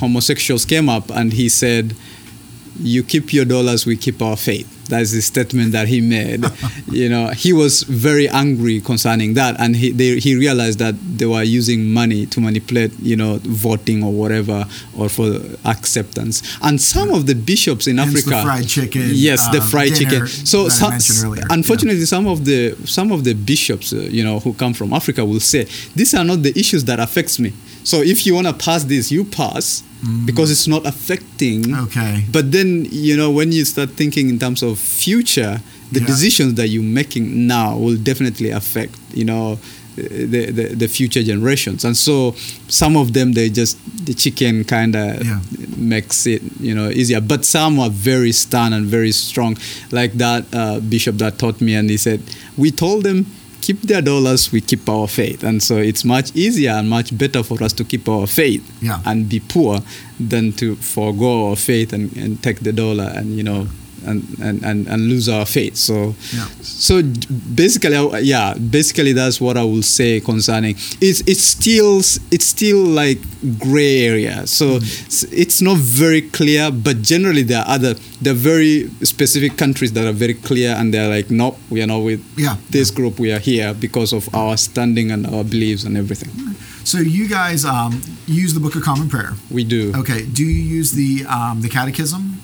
homosexuals 0.00 0.64
came 0.64 0.88
up, 0.88 1.10
and 1.10 1.32
he 1.32 1.48
said, 1.48 1.94
"You 2.80 3.04
keep 3.04 3.32
your 3.32 3.44
dollars, 3.44 3.86
we 3.86 3.96
keep 3.96 4.20
our 4.20 4.36
faith." 4.36 4.75
That's 4.88 5.12
the 5.12 5.20
statement 5.20 5.72
that 5.72 5.88
he 5.88 6.00
made. 6.00 6.44
you 6.90 7.08
know, 7.08 7.28
he 7.28 7.52
was 7.52 7.82
very 7.82 8.28
angry 8.28 8.80
concerning 8.80 9.34
that, 9.34 9.58
and 9.58 9.76
he 9.76 9.92
they, 9.92 10.18
he 10.18 10.36
realized 10.36 10.78
that 10.78 10.94
they 11.18 11.26
were 11.26 11.42
using 11.42 11.92
money 11.92 12.26
to 12.26 12.40
manipulate, 12.40 12.92
you 13.00 13.16
know, 13.16 13.38
voting 13.42 14.02
or 14.02 14.12
whatever, 14.12 14.64
or 14.96 15.08
for 15.08 15.40
acceptance. 15.64 16.42
And 16.62 16.80
some 16.80 17.10
of 17.10 17.26
the 17.26 17.34
bishops 17.34 17.86
in 17.86 17.98
Hence 17.98 18.12
the 18.12 18.34
Africa, 18.34 18.42
fried 18.42 18.68
chicken, 18.68 19.02
yes, 19.12 19.48
the 19.48 19.60
um, 19.60 19.66
fried 19.66 19.94
chicken. 19.94 20.26
So 20.26 20.64
that 20.64 20.72
I 20.72 20.76
some, 20.76 20.90
mentioned 20.90 21.36
yeah. 21.38 21.44
unfortunately, 21.50 22.04
some 22.06 22.26
of 22.26 22.44
the 22.44 22.76
some 22.84 23.12
of 23.12 23.24
the 23.24 23.34
bishops, 23.34 23.92
uh, 23.92 23.96
you 23.96 24.24
know, 24.24 24.40
who 24.40 24.52
come 24.54 24.74
from 24.74 24.92
Africa 24.92 25.24
will 25.24 25.40
say 25.40 25.64
these 25.94 26.14
are 26.14 26.24
not 26.24 26.42
the 26.42 26.58
issues 26.58 26.84
that 26.84 27.00
affects 27.00 27.38
me. 27.38 27.52
So 27.84 28.02
if 28.02 28.26
you 28.26 28.34
want 28.34 28.48
to 28.48 28.52
pass 28.52 28.82
this, 28.84 29.12
you 29.12 29.24
pass 29.24 29.84
because 30.24 30.50
it's 30.50 30.66
not 30.68 30.86
affecting. 30.86 31.74
Okay. 31.74 32.24
But 32.30 32.52
then 32.52 32.86
you 32.90 33.16
know 33.16 33.30
when 33.30 33.52
you 33.52 33.64
start 33.64 33.90
thinking 33.90 34.28
in 34.28 34.38
terms 34.38 34.62
of 34.62 34.78
future, 34.78 35.60
the 35.92 36.00
Yeah. 36.00 36.06
decisions 36.06 36.54
that 36.54 36.68
you're 36.68 36.82
making 36.82 37.46
now 37.46 37.76
will 37.78 37.96
definitely 37.96 38.50
affect 38.50 38.94
you 39.14 39.24
know 39.24 39.58
the, 39.96 40.50
the 40.52 40.64
the 40.76 40.88
future 40.88 41.22
generations. 41.22 41.84
And 41.84 41.96
so 41.96 42.34
some 42.68 42.96
of 42.96 43.12
them 43.14 43.32
they 43.32 43.48
just 43.48 43.78
the 44.06 44.12
chicken 44.14 44.64
kind 44.64 44.94
of 44.94 45.24
Yeah. 45.24 45.40
makes 45.76 46.26
it 46.26 46.42
you 46.60 46.74
know 46.74 46.90
easier. 46.90 47.20
But 47.20 47.44
some 47.44 47.78
are 47.80 47.90
very 47.90 48.32
stern 48.32 48.72
and 48.74 48.84
very 48.86 49.12
strong, 49.12 49.56
like 49.90 50.12
that 50.18 50.44
uh, 50.52 50.80
bishop 50.80 51.16
that 51.18 51.38
taught 51.38 51.60
me, 51.60 51.74
and 51.74 51.88
he 51.90 51.96
said 51.96 52.20
we 52.56 52.70
told 52.70 53.04
them 53.04 53.24
keep 53.66 53.80
their 53.82 54.02
dollars, 54.02 54.52
we 54.52 54.60
keep 54.60 54.88
our 54.88 55.08
faith, 55.08 55.42
and 55.44 55.60
so 55.62 55.76
it's 55.76 56.04
much 56.04 56.28
easier 56.36 56.70
and 56.78 56.88
much 56.88 57.10
better 57.18 57.42
for 57.42 57.62
us 57.64 57.72
to 57.74 57.84
keep 57.84 58.08
our 58.08 58.26
faith 58.26 58.62
Yeah. 58.82 59.00
and 59.04 59.28
be 59.28 59.40
poor 59.40 59.80
than 60.30 60.52
to 60.52 60.76
forego 60.76 61.48
our 61.50 61.56
faith 61.56 61.92
and, 61.92 62.16
and 62.16 62.42
take 62.42 62.60
the 62.60 62.72
dollar 62.72 63.10
and 63.16 63.36
you 63.36 63.42
know 63.42 63.66
and, 64.06 64.22
and, 64.40 64.62
and, 64.64 64.86
and 64.88 65.08
lose 65.08 65.28
our 65.28 65.44
faith. 65.46 65.76
So 65.76 66.14
Yeah. 66.34 66.46
so 66.62 67.02
basically, 67.54 67.96
yeah, 68.22 68.54
basically 68.54 69.12
that's 69.12 69.40
what 69.40 69.56
I 69.56 69.64
will 69.64 69.82
say 69.82 70.20
concerning. 70.20 70.76
It's 71.00 71.20
it's 71.26 71.42
still 71.42 71.98
it's 72.30 72.44
still 72.46 72.84
like 72.84 73.18
gray 73.58 74.00
area. 74.06 74.46
So 74.46 74.76
s- 74.76 75.24
it's 75.32 75.60
not 75.62 75.78
very 75.78 76.22
clear. 76.22 76.70
But 76.70 77.02
generally, 77.02 77.42
there 77.42 77.60
are 77.60 77.68
other 77.68 77.94
there 78.22 78.32
are 78.32 78.36
very 78.54 78.88
specific 79.02 79.56
countries 79.56 79.92
that 79.92 80.06
are 80.06 80.12
very 80.12 80.34
clear, 80.34 80.70
and 80.78 80.92
they're 80.92 81.08
like, 81.08 81.30
nope, 81.30 81.56
we 81.70 81.82
are 81.82 81.86
not 81.86 82.02
with 82.02 82.20
Yeah. 82.36 82.56
this 82.70 82.90
group. 82.90 83.18
We 83.18 83.32
are 83.32 83.38
here 83.40 83.74
because 83.74 84.12
of 84.12 84.28
our 84.34 84.56
standing 84.56 85.10
and 85.10 85.26
our 85.26 85.44
beliefs 85.44 85.84
and 85.84 85.96
everything. 85.96 86.30
So 86.84 86.98
you 86.98 87.26
guys 87.28 87.64
um, 87.64 88.00
use 88.26 88.54
the 88.54 88.60
Book 88.60 88.76
of 88.76 88.82
Common 88.82 89.08
Prayer. 89.08 89.32
We 89.50 89.64
do. 89.64 89.92
Okay. 89.96 90.24
Do 90.24 90.44
you 90.44 90.78
use 90.78 90.92
the 90.92 91.26
um, 91.26 91.60
the 91.62 91.68
Catechism? 91.68 92.35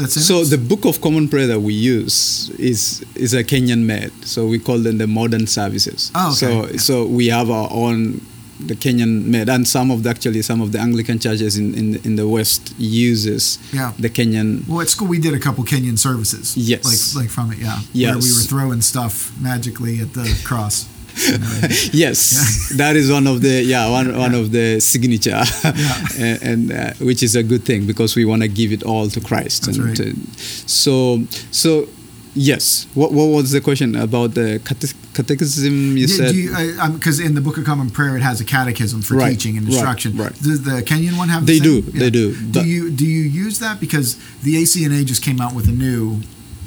That's 0.00 0.16
in 0.16 0.22
So 0.22 0.40
it? 0.42 0.50
the 0.50 0.58
Book 0.58 0.84
of 0.86 1.00
Common 1.00 1.28
Prayer 1.28 1.46
that 1.52 1.60
we 1.60 1.74
use 1.74 2.50
is 2.58 3.02
is 3.14 3.32
a 3.34 3.42
Kenyan 3.44 3.82
made. 3.84 4.12
So 4.24 4.46
we 4.46 4.58
call 4.58 4.78
them 4.86 4.98
the 4.98 5.06
modern 5.06 5.46
services. 5.46 6.10
Oh, 6.14 6.28
okay. 6.28 6.36
So 6.42 6.48
Yeah. 6.48 6.76
so 6.88 6.94
we 7.18 7.24
have 7.28 7.48
our 7.50 7.68
own 7.70 8.20
the 8.70 8.76
Kenyan 8.76 9.24
made, 9.24 9.48
and 9.48 9.66
some 9.66 9.90
of 9.94 10.02
the 10.02 10.10
actually 10.10 10.42
some 10.42 10.60
of 10.64 10.70
the 10.72 10.78
Anglican 10.78 11.18
churches 11.18 11.56
in 11.56 11.74
in, 11.74 11.86
in 12.06 12.16
the 12.16 12.26
West 12.36 12.62
uses 12.78 13.58
Yeah. 13.72 13.92
the 13.98 14.10
Kenyan. 14.10 14.66
Well, 14.68 14.80
at 14.82 14.88
school 14.90 15.08
we 15.08 15.18
did 15.18 15.34
a 15.34 15.38
couple 15.38 15.64
Kenyan 15.64 15.98
services. 15.98 16.56
Yes. 16.56 16.84
Like 16.84 17.24
like 17.24 17.30
from 17.30 17.52
it, 17.52 17.58
yeah. 17.58 17.78
Yes. 17.92 18.14
Where 18.14 18.22
we 18.26 18.30
were 18.36 18.46
throwing 18.52 18.82
stuff 18.82 19.32
magically 19.40 20.00
at 20.00 20.12
the 20.12 20.26
cross. 20.44 20.84
Yes, 21.92 22.72
that 22.76 22.96
is 22.96 23.10
one 23.10 23.26
of 23.26 23.40
the 23.42 23.62
yeah 23.62 23.90
one 23.90 24.16
one 24.16 24.34
of 24.34 24.50
the 24.52 24.80
signature, 24.80 25.42
and, 26.18 26.42
and 26.42 26.72
uh, 26.72 26.92
which 27.04 27.22
is 27.22 27.36
a 27.36 27.42
good 27.42 27.64
thing 27.64 27.86
because 27.86 28.16
we 28.16 28.24
want 28.24 28.42
to 28.42 28.48
give 28.48 28.72
it 28.72 28.82
all 28.82 29.08
to 29.08 29.20
Christ. 29.20 29.66
That's 29.66 29.78
and 29.78 29.98
right. 29.98 30.00
uh, 30.00 30.12
so 30.66 31.24
so 31.50 31.86
Yes. 32.34 32.86
What 32.94 33.12
What 33.12 33.26
was 33.26 33.50
the 33.50 33.60
question 33.60 33.96
about 33.96 34.34
the 34.34 34.60
cate- 34.64 34.94
catechism? 35.14 35.96
You 35.96 36.06
said. 36.06 36.32
because 36.94 37.18
in 37.18 37.34
the 37.34 37.40
Book 37.40 37.58
of 37.58 37.64
Common 37.64 37.90
Prayer 37.90 38.16
it 38.16 38.22
has 38.22 38.40
a 38.40 38.44
catechism 38.44 39.02
for 39.02 39.14
Right, 39.16 39.30
teaching 39.30 39.56
and 39.58 39.66
instruction. 39.66 40.16
right. 40.16 40.30
right. 40.30 40.42
Does 40.42 40.62
the 40.62 40.82
Kenyan 40.82 41.18
one 41.18 41.28
have? 41.28 41.44
They 41.44 41.58
same? 41.58 41.64
do, 41.64 41.98
they 41.98 42.10
do, 42.10 42.34
Do 42.52 42.64
you 42.64 42.90
do 42.90 43.04
you 43.04 43.22
use 43.22 43.58
that 43.58 43.80
because 43.80 44.16
the 44.42 44.54
ACNA 44.62 45.04
just 45.04 45.22
came 45.24 45.40
out 45.40 45.54
with 45.56 45.66
a 45.68 45.72
new 45.72 46.20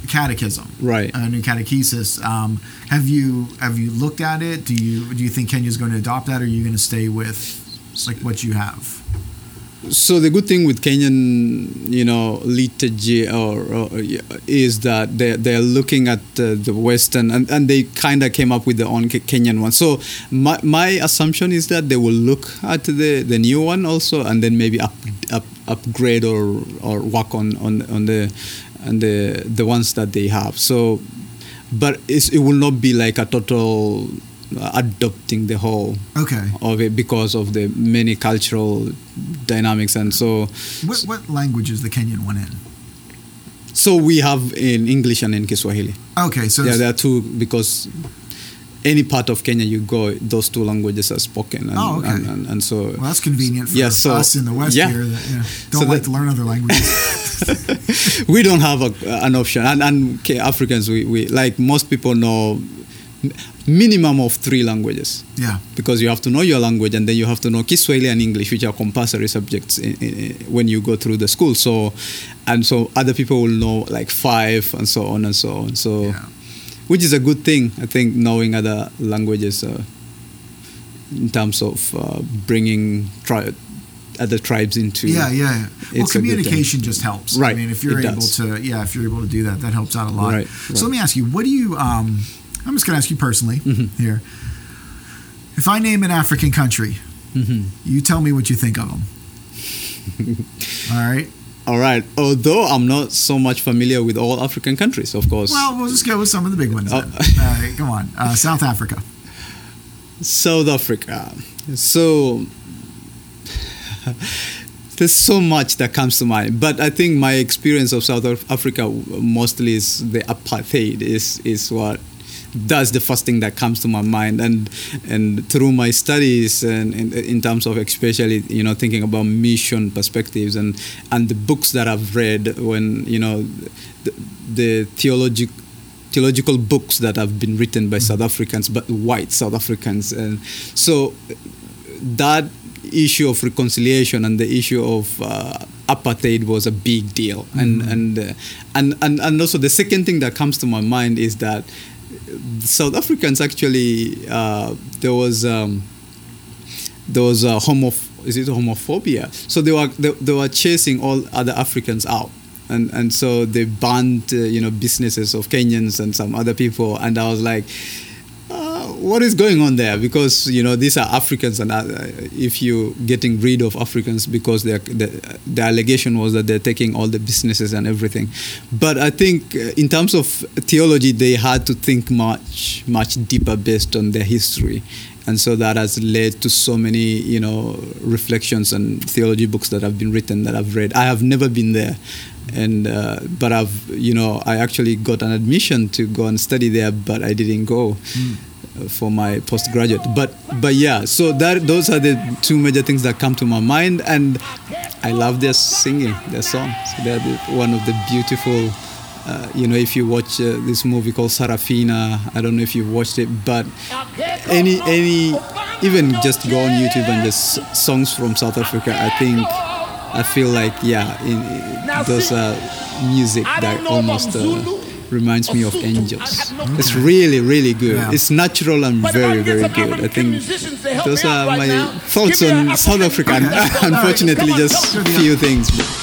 catechism, 0.08 0.68
Right. 0.82 1.12
A 1.14 1.30
new 1.30 1.42
catechesis. 1.42 2.24
Um, 2.24 2.58
have 2.90 3.08
you 3.08 3.48
have 3.60 3.78
you 3.78 3.92
looked 3.92 4.22
at 4.22 4.42
it? 4.42 4.66
Do 4.66 4.74
you 4.76 5.14
do 5.14 5.24
you 5.24 5.30
think 5.30 5.50
Kenya's 5.50 5.78
going 5.78 5.92
to 5.92 5.98
adopt 5.98 6.28
that, 6.28 6.42
or 6.42 6.46
are 6.46 6.48
you 6.48 6.64
going 6.64 6.74
to 6.76 6.82
stay 6.82 7.08
with 7.10 7.60
like 8.08 8.18
what 8.20 8.44
you 8.44 8.54
have? 8.54 9.04
so 9.90 10.20
the 10.20 10.30
good 10.30 10.48
thing 10.48 10.66
with 10.66 10.82
Kenyan, 10.82 11.70
you 11.92 12.06
know, 12.06 12.40
liturgy 12.46 13.28
or, 13.28 13.62
or 13.62 13.90
is 14.48 14.80
that 14.82 15.18
they 15.18 15.36
they're 15.36 15.60
looking 15.60 16.08
at 16.08 16.20
uh, 16.40 16.56
the 16.56 16.74
Western 16.74 17.32
and, 17.32 17.50
and 17.52 17.68
they 17.68 17.84
kind 17.84 18.24
of 18.24 18.34
came 18.34 18.52
up 18.52 18.66
with 18.66 18.78
their 18.78 18.88
own 18.88 19.10
Kenyan 19.10 19.62
one. 19.62 19.72
So 19.72 20.00
my, 20.32 20.60
my 20.64 20.88
assumption 20.88 21.52
is 21.52 21.68
that 21.68 21.90
they 21.90 21.98
will 21.98 22.14
look 22.14 22.48
at 22.64 22.86
the, 22.86 23.24
the 23.24 23.38
new 23.38 23.62
one 23.62 23.86
also 23.86 24.26
and 24.26 24.42
then 24.42 24.58
maybe 24.58 24.80
up, 24.80 24.94
up 25.32 25.46
upgrade 25.68 26.26
or 26.26 26.62
or 26.82 27.00
work 27.00 27.34
on 27.34 27.56
on, 27.58 27.82
on 27.90 28.06
the 28.06 28.32
and 28.86 29.02
the 29.02 29.44
the 29.56 29.66
ones 29.66 29.94
that 29.94 30.12
they 30.14 30.28
have. 30.30 30.58
So, 30.60 31.00
but 31.72 32.00
it 32.08 32.40
will 32.40 32.60
not 32.60 32.80
be 32.82 32.94
like 32.94 33.18
a 33.18 33.26
total 33.26 34.10
adopting 34.74 35.48
the 35.48 35.58
whole 35.58 35.96
Okay. 36.16 36.44
of 36.62 36.80
it 36.80 36.96
because 36.96 37.34
of 37.34 37.54
the 37.54 37.68
many 37.76 38.16
cultural 38.16 38.88
dynamics 39.48 39.96
and 39.96 40.14
so 40.14 40.46
What 40.86 41.02
what 41.08 41.22
language 41.30 41.72
is 41.72 41.82
the 41.82 41.90
Kenyan 41.90 42.24
one 42.26 42.38
in? 42.38 42.50
so 43.74 43.96
we 43.96 44.20
have 44.22 44.54
in 44.54 44.88
english 44.88 45.24
and 45.24 45.34
in 45.34 45.48
kiswahili 45.48 45.96
Okay, 46.16 46.48
so 46.50 46.62
yeah 46.64 46.78
there 46.78 46.90
are 46.90 46.94
two 46.94 47.22
because 47.40 47.88
any 48.86 49.02
part 49.04 49.30
of 49.30 49.42
kenya 49.44 49.66
you 49.66 49.80
go 49.82 50.14
those 50.30 50.50
two 50.50 50.64
languages 50.64 51.12
are 51.12 51.20
spoken 51.20 51.70
and, 51.70 51.78
Oh, 51.80 51.98
okay. 51.98 52.10
and, 52.14 52.28
and, 52.28 52.46
and 52.48 52.64
so 52.64 52.76
well, 52.94 53.10
that's 53.10 53.20
convenient 53.20 53.70
for 53.70 53.78
Yeah, 53.78 53.90
so- 53.90 54.14
us 54.22 54.36
in 54.36 54.46
the 54.46 54.54
West 54.54 54.76
yeah. 54.76 54.90
here 54.94 55.06
that 55.06 55.24
you 55.30 55.38
know, 55.38 55.44
don't 55.72 55.88
like 55.90 56.04
that- 56.04 56.06
to 56.06 56.12
learn 56.12 56.30
other 56.30 56.44
languages. 56.46 56.86
we 58.28 58.44
don't 58.44 58.62
have 58.62 58.82
a, 58.82 58.94
an 59.26 59.36
option 59.36 59.66
and, 59.66 59.82
and 59.84 60.20
okay, 60.20 60.40
africans 60.40 60.90
we, 60.90 61.06
we 61.06 61.28
like 61.28 61.58
most 61.60 61.90
people 61.90 62.16
know 62.16 62.60
minimum 63.66 64.20
of 64.20 64.34
three 64.34 64.64
languages 64.64 65.24
yeah. 65.38 65.60
because 65.76 66.02
you 66.02 66.10
have 66.10 66.20
to 66.22 66.30
know 66.30 66.42
your 66.42 66.60
language 66.60 66.94
and 66.96 67.08
then 67.08 67.16
you 67.16 67.26
have 67.26 67.40
to 67.40 67.50
know 67.50 67.64
Kiswahili 67.64 68.10
and 68.10 68.22
English, 68.22 68.52
which 68.52 68.64
are 68.66 68.74
compulsory 68.74 69.28
subjects 69.30 69.78
in, 69.78 69.96
in, 70.04 70.32
when 70.52 70.68
you 70.68 70.82
go 70.82 70.96
through 70.98 71.18
the 71.18 71.28
school. 71.28 71.56
So, 71.56 71.94
and 72.48 72.66
so 72.66 72.92
other 72.96 73.14
people 73.14 73.42
will 73.42 73.48
know 73.50 73.86
like 73.90 74.10
five 74.10 74.74
and 74.74 74.88
so 74.88 75.06
on 75.06 75.24
and 75.26 75.36
so 75.36 75.50
on. 75.54 75.76
So, 75.76 76.04
Yeah. 76.08 76.20
which 76.88 77.04
is 77.04 77.14
a 77.14 77.20
good 77.20 77.46
thing, 77.46 77.72
I 77.82 77.86
think, 77.86 78.16
knowing 78.16 78.56
other 78.56 78.92
languages 79.00 79.64
uh, 79.64 79.82
in 81.16 81.30
terms 81.30 81.62
of 81.62 81.96
uh, 81.96 82.22
bringing 82.46 83.10
tri- 83.24 83.54
other 84.20 84.38
tribes 84.38 84.78
into. 84.78 85.08
Yeah, 85.08 85.30
yeah. 85.30 85.44
yeah. 85.44 85.68
Well, 85.94 86.02
It's 86.04 86.16
a 86.16 86.20
good 86.20 86.28
communication 86.30 86.82
just 86.82 87.02
helps. 87.02 87.38
Right 87.38 87.52
i 87.54 87.56
mean, 87.56 87.70
if 87.70 87.84
you're 87.84 88.00
it 88.00 88.06
able 88.06 88.16
does. 88.16 88.36
to, 88.38 88.62
yeah, 88.62 88.84
if 88.84 88.94
you're 88.96 89.06
able 89.06 89.22
to 89.22 89.28
do 89.28 89.44
that, 89.44 89.62
that 89.62 89.74
helps 89.74 89.96
out 89.96 90.08
a 90.08 90.12
lot. 90.12 90.34
Right, 90.34 90.48
So 90.48 90.74
right. 90.74 90.82
let 90.84 90.92
me 90.92 91.00
ask 91.00 91.16
you, 91.16 91.26
what 91.26 91.44
do 91.46 91.50
you? 91.52 91.76
Um, 91.78 92.20
I'm 92.66 92.74
just 92.76 92.86
going 92.86 92.94
to 92.96 92.98
ask 92.98 93.10
you 93.10 93.18
personally 93.18 93.58
Mm-hmm. 93.58 94.02
here. 94.04 94.22
If 95.56 95.68
I 95.68 95.80
name 95.80 96.04
an 96.04 96.12
African 96.12 96.52
country, 96.52 96.98
Mhm. 97.36 97.66
you 97.86 98.02
tell 98.02 98.22
me 98.22 98.32
what 98.32 98.50
you 98.50 98.56
think 98.56 98.78
of 98.78 98.90
them. 98.90 99.02
All 100.92 100.98
right. 101.14 101.28
All 101.66 101.80
right. 101.80 102.04
Although 102.18 102.64
I'm 102.66 102.88
not 102.88 103.12
so 103.12 103.40
much 103.40 103.62
familiar 103.62 104.04
with 104.04 104.18
all 104.18 104.42
African 104.44 104.76
countries, 104.76 105.16
of 105.16 105.30
course. 105.30 105.52
Well, 105.52 105.78
we'll 105.78 105.90
just 105.90 106.06
go 106.06 106.18
with 106.20 106.28
some 106.30 106.46
of 106.46 106.52
the 106.52 106.58
big 106.58 106.74
ones. 106.74 106.92
Right, 106.92 107.74
come 107.78 107.90
on. 107.90 108.10
Uh, 108.18 108.36
South 108.36 108.62
Africa. 108.64 109.02
South 110.22 110.68
Africa. 110.68 111.32
So 111.76 112.46
there's 114.98 115.16
so 115.16 115.42
much 115.42 115.78
that 115.78 115.94
comes 115.94 116.20
to 116.20 116.26
mind, 116.26 116.60
but 116.60 116.80
I 116.80 116.90
think 116.90 117.18
my 117.18 117.34
experience 117.34 117.94
of 117.94 118.04
South 118.04 118.26
Africa 118.52 118.90
mostly 118.90 119.74
is 119.74 120.12
the 120.12 120.20
apartheid 120.22 121.02
is 121.02 121.40
is 121.40 121.72
what 121.72 122.00
that's 122.56 122.92
the 122.92 123.00
first 123.00 123.26
thing 123.26 123.40
that 123.40 123.56
comes 123.56 123.80
to 123.82 123.88
my 123.88 124.02
mind. 124.02 124.40
And 124.40 124.70
and 125.10 125.48
through 125.50 125.72
my 125.72 125.92
studies 125.92 126.64
and, 126.64 126.94
and 126.94 127.14
in 127.14 127.42
terms 127.42 127.66
of 127.66 127.78
especially 127.78 128.40
you 128.50 128.64
know 128.64 128.74
thinking 128.74 129.04
about 129.04 129.24
mission 129.24 129.92
perspectives 129.92 130.56
and 130.56 130.80
and 131.12 131.30
the 131.30 131.36
books 131.36 131.72
that 131.72 131.88
I've 131.88 132.16
read 132.16 132.60
when 132.60 133.06
you 133.06 133.20
know 133.20 133.44
the, 134.04 134.14
the 134.54 134.84
theological 134.96 135.56
theological 136.12 136.60
books 136.60 137.00
that 137.00 137.16
have 137.16 137.40
been 137.40 137.58
written 137.58 137.90
by 137.90 137.98
South 137.98 138.22
Africans, 138.22 138.70
but 138.70 138.88
white 138.88 139.32
South 139.32 139.56
Africans, 139.56 140.12
and 140.12 140.40
so 140.76 141.14
that 142.00 142.46
issue 142.92 143.30
of 143.30 143.44
reconciliation 143.44 144.26
and 144.26 144.40
the 144.40 144.58
issue 144.58 144.84
of 144.84 145.22
uh, 145.22 145.54
apartheid 145.88 146.46
was 146.46 146.68
a 146.68 146.72
big 146.72 147.14
deal, 147.14 147.46
and 147.58 147.82
and, 147.84 148.20
uh, 148.20 148.34
and 148.76 148.96
and 149.02 149.20
and 149.20 149.42
also 149.42 149.58
the 149.58 149.70
second 149.70 150.06
thing 150.06 150.20
that 150.20 150.36
comes 150.36 150.58
to 150.60 150.66
my 150.66 150.82
mind 150.82 151.20
is 151.20 151.38
that 151.38 151.64
South 152.60 152.96
Africans 152.96 153.42
actually 153.42 154.28
uh, 154.30 154.76
there 155.00 155.14
was. 155.14 155.46
Um, 155.46 155.84
there 157.08 157.24
was 157.24 157.44
a 157.44 157.60
homo 157.60 157.92
is 158.26 158.38
it 158.38 158.48
homophobia? 158.48 159.32
So 159.52 159.62
they 159.62 159.72
were 159.72 159.88
they, 159.88 160.12
they 160.12 160.34
were 160.34 160.48
chasing 160.48 161.02
all 161.02 161.24
other 161.34 161.52
africans 161.54 162.06
out. 162.06 162.30
And 162.70 162.92
and 162.94 163.14
so 163.14 163.46
they 163.46 163.66
banned 163.66 164.34
uh, 164.34 164.38
you 164.38 164.62
know 164.62 164.72
businesses 164.72 165.34
of 165.34 165.50
kenyans 165.50 166.00
and 166.00 166.16
some 166.16 166.34
other 166.34 166.54
people. 166.54 166.98
And 166.98 167.18
i 167.18 167.30
was 167.30 167.42
like 167.42 167.66
what 169.04 169.22
is 169.22 169.36
going 169.36 169.62
on 169.62 169.76
there? 169.76 169.98
Because 169.98 170.50
you 170.50 170.64
know 170.64 170.76
these 170.76 170.96
are 170.98 171.08
africans 171.12 171.60
and 171.60 171.72
uh, 171.72 171.84
if 172.50 172.62
you 172.62 172.96
getting 173.06 173.40
rid 173.42 173.62
of 173.62 173.76
africans 173.76 174.26
because 174.26 174.64
the, 174.64 174.80
the 175.46 175.62
allegation 175.62 176.18
was 176.18 176.34
that 176.34 176.48
they're 176.48 176.60
taking 176.60 176.96
all 176.96 177.08
the 177.08 177.20
businesses 177.20 177.74
and 177.74 177.86
everything. 177.86 178.30
But 178.72 178.98
i 178.98 179.10
think 179.10 179.56
uh, 179.56 179.72
in 179.82 179.90
terms 179.90 180.14
of 180.14 180.26
theology 180.72 181.12
they 181.12 181.34
had 181.34 181.66
to 181.68 181.74
think 181.74 182.10
much 182.10 182.84
much 182.88 183.16
deeper 183.28 183.58
based 183.58 183.96
on 183.96 184.12
their 184.12 184.24
history. 184.24 184.82
And 185.26 185.40
so 185.40 185.56
that 185.56 185.78
has 185.78 186.04
led 186.04 186.42
to 186.42 186.50
so 186.50 186.78
many 186.78 186.98
you 187.34 187.40
know 187.40 187.80
reflections 188.02 188.74
and 188.74 189.04
theology 189.10 189.46
books 189.46 189.70
that 189.70 189.82
have 189.82 189.98
been 189.98 190.12
written 190.12 190.44
that 190.44 190.56
I've 190.56 190.76
read. 190.76 190.94
I 190.94 191.04
have 191.06 191.22
never 191.24 191.48
been 191.50 191.72
there, 191.74 191.96
and 192.54 192.88
uh, 192.88 193.20
but 193.40 193.52
I've 193.54 193.88
you 193.90 194.14
know 194.14 194.42
I 194.46 194.58
actually 194.58 194.96
got 194.98 195.22
an 195.22 195.32
admission 195.32 195.88
to 195.90 196.08
go 196.08 196.28
and 196.28 196.40
study 196.40 196.68
there, 196.70 196.92
but 196.92 197.24
I 197.24 197.34
didn't 197.34 197.66
go. 197.66 197.96
uh, 197.96 198.53
For 198.90 199.12
my 199.12 199.40
postgraduate, 199.42 200.02
but 200.16 200.34
but 200.60 200.74
yeah, 200.74 201.06
so 201.06 201.32
that 201.34 201.68
those 201.68 201.92
are 201.92 202.00
the 202.00 202.18
two 202.42 202.58
major 202.58 202.82
things 202.82 203.04
that 203.04 203.20
come 203.20 203.36
to 203.36 203.46
my 203.46 203.60
mind, 203.60 204.02
and 204.08 204.40
I 205.04 205.12
love 205.12 205.42
their 205.42 205.54
singing, 205.54 206.16
their 206.30 206.42
songs. 206.42 206.74
They're 207.04 207.20
the, 207.20 207.38
one 207.56 207.72
of 207.76 207.86
the 207.86 207.94
beautiful 208.10 208.72
uh, 209.26 209.48
you 209.54 209.68
know, 209.68 209.76
if 209.76 209.96
you 209.96 210.08
watch 210.08 210.42
uh, 210.42 210.58
this 210.66 210.84
movie 210.86 211.12
called 211.12 211.30
Sarafina, 211.30 212.20
I 212.36 212.42
don't 212.42 212.58
know 212.58 212.64
if 212.64 212.76
you've 212.76 212.92
watched 212.92 213.20
it, 213.20 213.30
but 213.46 213.66
any 214.50 214.82
any 214.82 215.38
even 215.84 216.12
just 216.22 216.50
go 216.50 216.60
on 216.60 216.72
YouTube 216.72 217.08
and 217.08 217.24
just 217.24 217.76
songs 217.76 218.14
from 218.14 218.36
South 218.36 218.58
Africa. 218.58 218.92
I 218.98 219.10
think 219.20 219.40
I 220.14 220.24
feel 220.24 220.50
like 220.50 220.74
yeah, 220.82 221.22
in- 221.24 222.06
those 222.08 222.32
are 222.32 222.56
music 223.08 223.44
that 223.46 223.86
almost 223.88 224.36
uh, 224.36 224.42
reminds 225.14 225.54
me 225.54 225.64
of 225.64 225.76
angels. 225.76 226.52
It's 226.80 226.96
really 226.96 227.40
really 227.40 227.74
good. 227.74 227.96
Yeah. 227.96 228.12
It's 228.12 228.30
natural 228.30 228.84
and 228.84 228.98
very 229.12 229.42
very 229.42 229.68
good. 229.70 229.94
I 230.04 230.08
think 230.08 230.44
those 231.06 231.24
are 231.26 231.46
my 231.46 231.70
thoughts 232.14 232.42
on 232.42 232.76
South 232.78 233.02
Africa. 233.02 233.34
Unfortunately, 233.82 234.54
just 234.54 234.98
few 235.20 235.36
things. 235.36 235.70
Come 235.70 236.03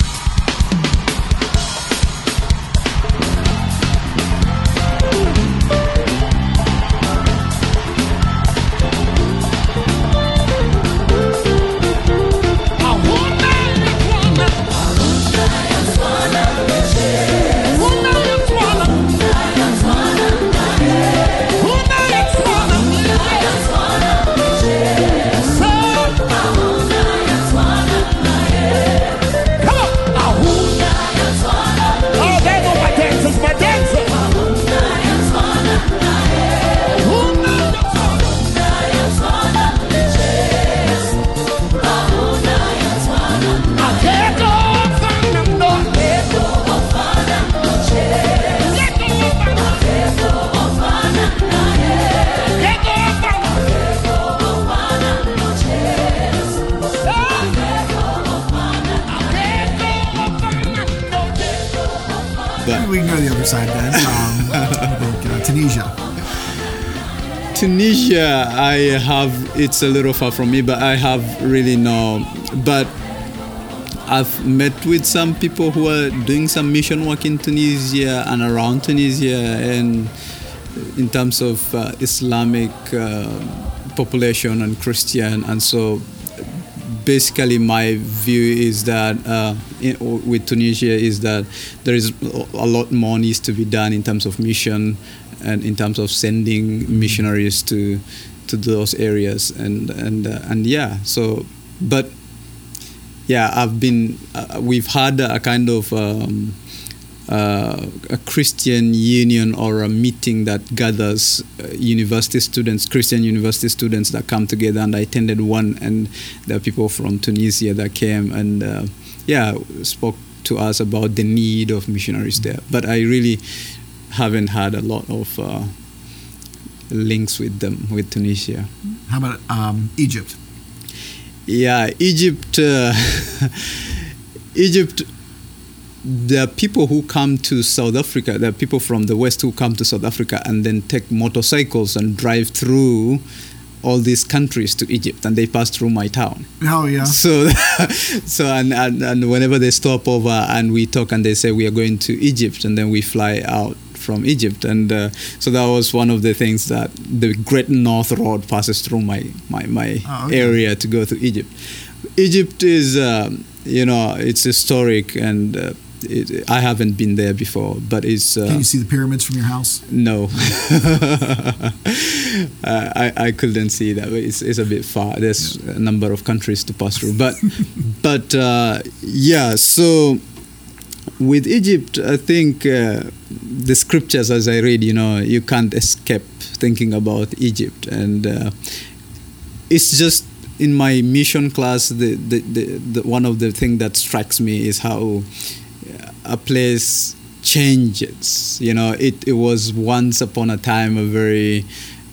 Tunisia, 68.10 68.50
I 68.58 68.98
have. 68.98 69.32
It's 69.54 69.84
a 69.84 69.86
little 69.86 70.12
far 70.12 70.32
from 70.32 70.50
me, 70.50 70.62
but 70.62 70.82
I 70.82 70.96
have 70.96 71.22
really 71.40 71.76
no. 71.76 72.26
But 72.64 72.88
I've 74.08 74.44
met 74.44 74.74
with 74.84 75.04
some 75.04 75.36
people 75.36 75.70
who 75.70 75.86
are 75.86 76.10
doing 76.26 76.48
some 76.48 76.72
mission 76.72 77.06
work 77.06 77.24
in 77.24 77.38
Tunisia 77.38 78.24
and 78.26 78.42
around 78.42 78.82
Tunisia, 78.82 79.38
and 79.38 80.08
in 80.98 81.08
terms 81.08 81.40
of 81.40 81.72
uh, 81.72 81.92
Islamic 82.00 82.72
uh, 82.92 83.30
population 83.94 84.62
and 84.62 84.76
Christian, 84.80 85.44
and 85.44 85.62
so 85.62 86.00
basically 87.04 87.58
my 87.58 87.94
view 88.00 88.66
is 88.66 88.82
that 88.84 89.24
uh, 89.24 89.54
in, 89.80 89.96
with 90.28 90.46
Tunisia 90.46 90.90
is 90.92 91.20
that 91.20 91.46
there 91.84 91.94
is 91.94 92.12
a 92.54 92.66
lot 92.66 92.90
more 92.90 93.20
needs 93.20 93.38
to 93.38 93.52
be 93.52 93.64
done 93.64 93.92
in 93.92 94.02
terms 94.02 94.26
of 94.26 94.40
mission 94.40 94.96
and 95.44 95.64
in 95.64 95.76
terms 95.76 95.98
of 95.98 96.10
sending 96.10 96.98
missionaries 96.98 97.62
to 97.62 98.00
to 98.46 98.56
those 98.56 98.94
areas 98.94 99.50
and 99.50 99.90
and 99.90 100.26
uh, 100.26 100.40
and 100.50 100.66
yeah 100.66 100.98
so 101.02 101.46
but 101.80 102.10
yeah 103.26 103.50
I've 103.54 103.78
been 103.78 104.18
uh, 104.34 104.60
we've 104.60 104.88
had 104.88 105.20
a 105.20 105.38
kind 105.38 105.68
of 105.68 105.92
um, 105.92 106.54
uh, 107.30 107.86
a 108.10 108.18
Christian 108.26 108.92
union 108.92 109.54
or 109.54 109.82
a 109.82 109.88
meeting 109.88 110.46
that 110.46 110.74
gathers 110.74 111.44
uh, 111.62 111.68
university 111.68 112.40
students, 112.40 112.86
Christian 112.86 113.22
university 113.22 113.68
students 113.68 114.10
that 114.10 114.26
come 114.26 114.48
together. 114.48 114.80
And 114.80 114.96
I 114.96 115.00
attended 115.00 115.40
one, 115.40 115.78
and 115.80 116.08
there 116.48 116.56
are 116.56 116.60
people 116.60 116.88
from 116.88 117.20
Tunisia 117.20 117.72
that 117.74 117.94
came 117.94 118.32
and 118.32 118.62
uh, 118.62 118.82
yeah 119.26 119.54
spoke 119.84 120.16
to 120.42 120.58
us 120.58 120.80
about 120.80 121.14
the 121.14 121.22
need 121.22 121.70
of 121.70 121.88
missionaries 121.88 122.40
there. 122.40 122.58
But 122.70 122.84
I 122.84 123.02
really 123.02 123.38
haven't 124.12 124.48
had 124.48 124.74
a 124.74 124.80
lot 124.80 125.08
of 125.10 125.38
uh, 125.38 125.64
links 126.90 127.38
with 127.38 127.60
them 127.60 127.86
with 127.90 128.10
Tunisia. 128.10 128.66
How 129.08 129.18
about 129.18 129.40
um, 129.48 129.90
Egypt? 129.96 130.36
Yeah, 131.46 131.90
Egypt. 131.98 132.58
Uh, 132.58 132.92
Egypt 134.54 135.02
there 136.02 136.44
are 136.44 136.46
people 136.46 136.86
who 136.86 137.02
come 137.02 137.36
to 137.38 137.62
South 137.62 137.94
Africa, 137.94 138.38
there 138.38 138.50
are 138.50 138.54
people 138.54 138.80
from 138.80 139.04
the 139.04 139.16
West 139.16 139.42
who 139.42 139.52
come 139.52 139.74
to 139.76 139.84
South 139.84 140.04
Africa 140.04 140.40
and 140.46 140.64
then 140.64 140.82
take 140.82 141.10
motorcycles 141.10 141.96
and 141.96 142.16
drive 142.16 142.48
through 142.48 143.18
all 143.82 143.98
these 143.98 144.24
countries 144.24 144.74
to 144.74 144.90
Egypt 144.92 145.24
and 145.24 145.36
they 145.36 145.46
pass 145.46 145.70
through 145.70 145.90
my 145.90 146.06
town. 146.06 146.46
Oh 146.62 146.86
yeah. 146.86 147.04
So 147.06 147.48
so 148.26 148.46
and, 148.46 148.72
and, 148.72 149.02
and 149.02 149.30
whenever 149.30 149.58
they 149.58 149.70
stop 149.70 150.06
over 150.06 150.28
and 150.28 150.72
we 150.72 150.86
talk 150.86 151.12
and 151.12 151.24
they 151.24 151.34
say 151.34 151.52
we 151.52 151.66
are 151.66 151.70
going 151.70 151.98
to 152.00 152.12
Egypt 152.22 152.64
and 152.64 152.76
then 152.76 152.90
we 152.90 153.00
fly 153.02 153.42
out 153.44 153.76
from 154.00 154.24
Egypt 154.24 154.64
and 154.64 154.90
uh, 154.92 155.10
so 155.38 155.50
that 155.50 155.66
was 155.66 155.92
one 155.94 156.10
of 156.10 156.22
the 156.22 156.34
things 156.34 156.66
that 156.68 156.90
the 157.20 157.34
Great 157.50 157.68
North 157.68 158.10
Road 158.12 158.48
passes 158.48 158.80
through 158.82 159.02
my 159.02 159.20
my, 159.48 159.64
my 159.66 159.90
Oh, 160.06 160.26
okay. 160.26 160.40
area 160.40 160.74
to 160.74 160.86
go 160.88 161.04
to 161.04 161.14
Egypt. 161.28 161.50
Egypt 162.16 162.62
is 162.62 162.96
um, 162.98 163.44
you 163.64 163.84
know 163.86 164.14
it's 164.18 164.42
historic 164.44 165.14
and 165.16 165.56
uh, 165.56 165.72
it, 166.02 166.48
I 166.50 166.60
haven't 166.60 166.92
been 166.96 167.16
there 167.16 167.34
before, 167.34 167.76
but 167.90 168.04
it's 168.06 168.36
uh, 168.38 168.46
Can 168.46 168.58
you 168.58 168.64
see 168.64 168.78
the 168.78 168.86
pyramids 168.88 169.22
from 169.24 169.36
your 169.36 169.44
house? 169.44 169.82
no. 169.90 170.28
I, 172.64 173.12
I 173.16 173.32
couldn't 173.32 173.70
see 173.70 173.92
that. 173.94 174.08
It's, 174.12 174.42
it's 174.42 174.58
a 174.58 174.64
bit 174.64 174.84
far. 174.84 175.16
There's 175.16 175.56
a 175.56 175.78
number 175.78 176.12
of 176.12 176.24
countries 176.24 176.64
to 176.64 176.72
pass 176.74 176.98
through. 176.98 177.14
But, 177.18 177.34
but 178.02 178.34
uh, 178.34 178.80
yeah, 179.02 179.56
so 179.56 180.18
with 181.18 181.46
Egypt, 181.46 181.98
I 181.98 182.16
think 182.16 182.64
uh, 182.66 183.04
the 183.30 183.74
scriptures, 183.74 184.30
as 184.30 184.48
I 184.48 184.58
read, 184.60 184.82
you 184.82 184.94
know, 184.94 185.18
you 185.18 185.40
can't 185.40 185.74
escape 185.74 186.22
thinking 186.40 186.94
about 186.94 187.38
Egypt. 187.38 187.86
And 187.86 188.26
uh, 188.26 188.50
it's 189.68 189.96
just 189.98 190.24
in 190.58 190.74
my 190.74 191.02
mission 191.02 191.50
class, 191.50 191.88
the, 191.88 192.14
the, 192.14 192.40
the, 192.40 192.64
the 192.78 193.02
one 193.02 193.24
of 193.24 193.38
the 193.38 193.50
things 193.50 193.78
that 193.78 193.96
strikes 193.96 194.40
me 194.40 194.66
is 194.66 194.78
how 194.80 195.22
a 196.24 196.36
place 196.36 197.16
changes. 197.42 198.58
You 198.60 198.74
know, 198.74 198.92
it, 198.98 199.26
it 199.26 199.32
was 199.32 199.72
once 199.72 200.20
upon 200.20 200.50
a 200.50 200.56
time 200.56 200.98
a 200.98 201.04
very, 201.04 201.64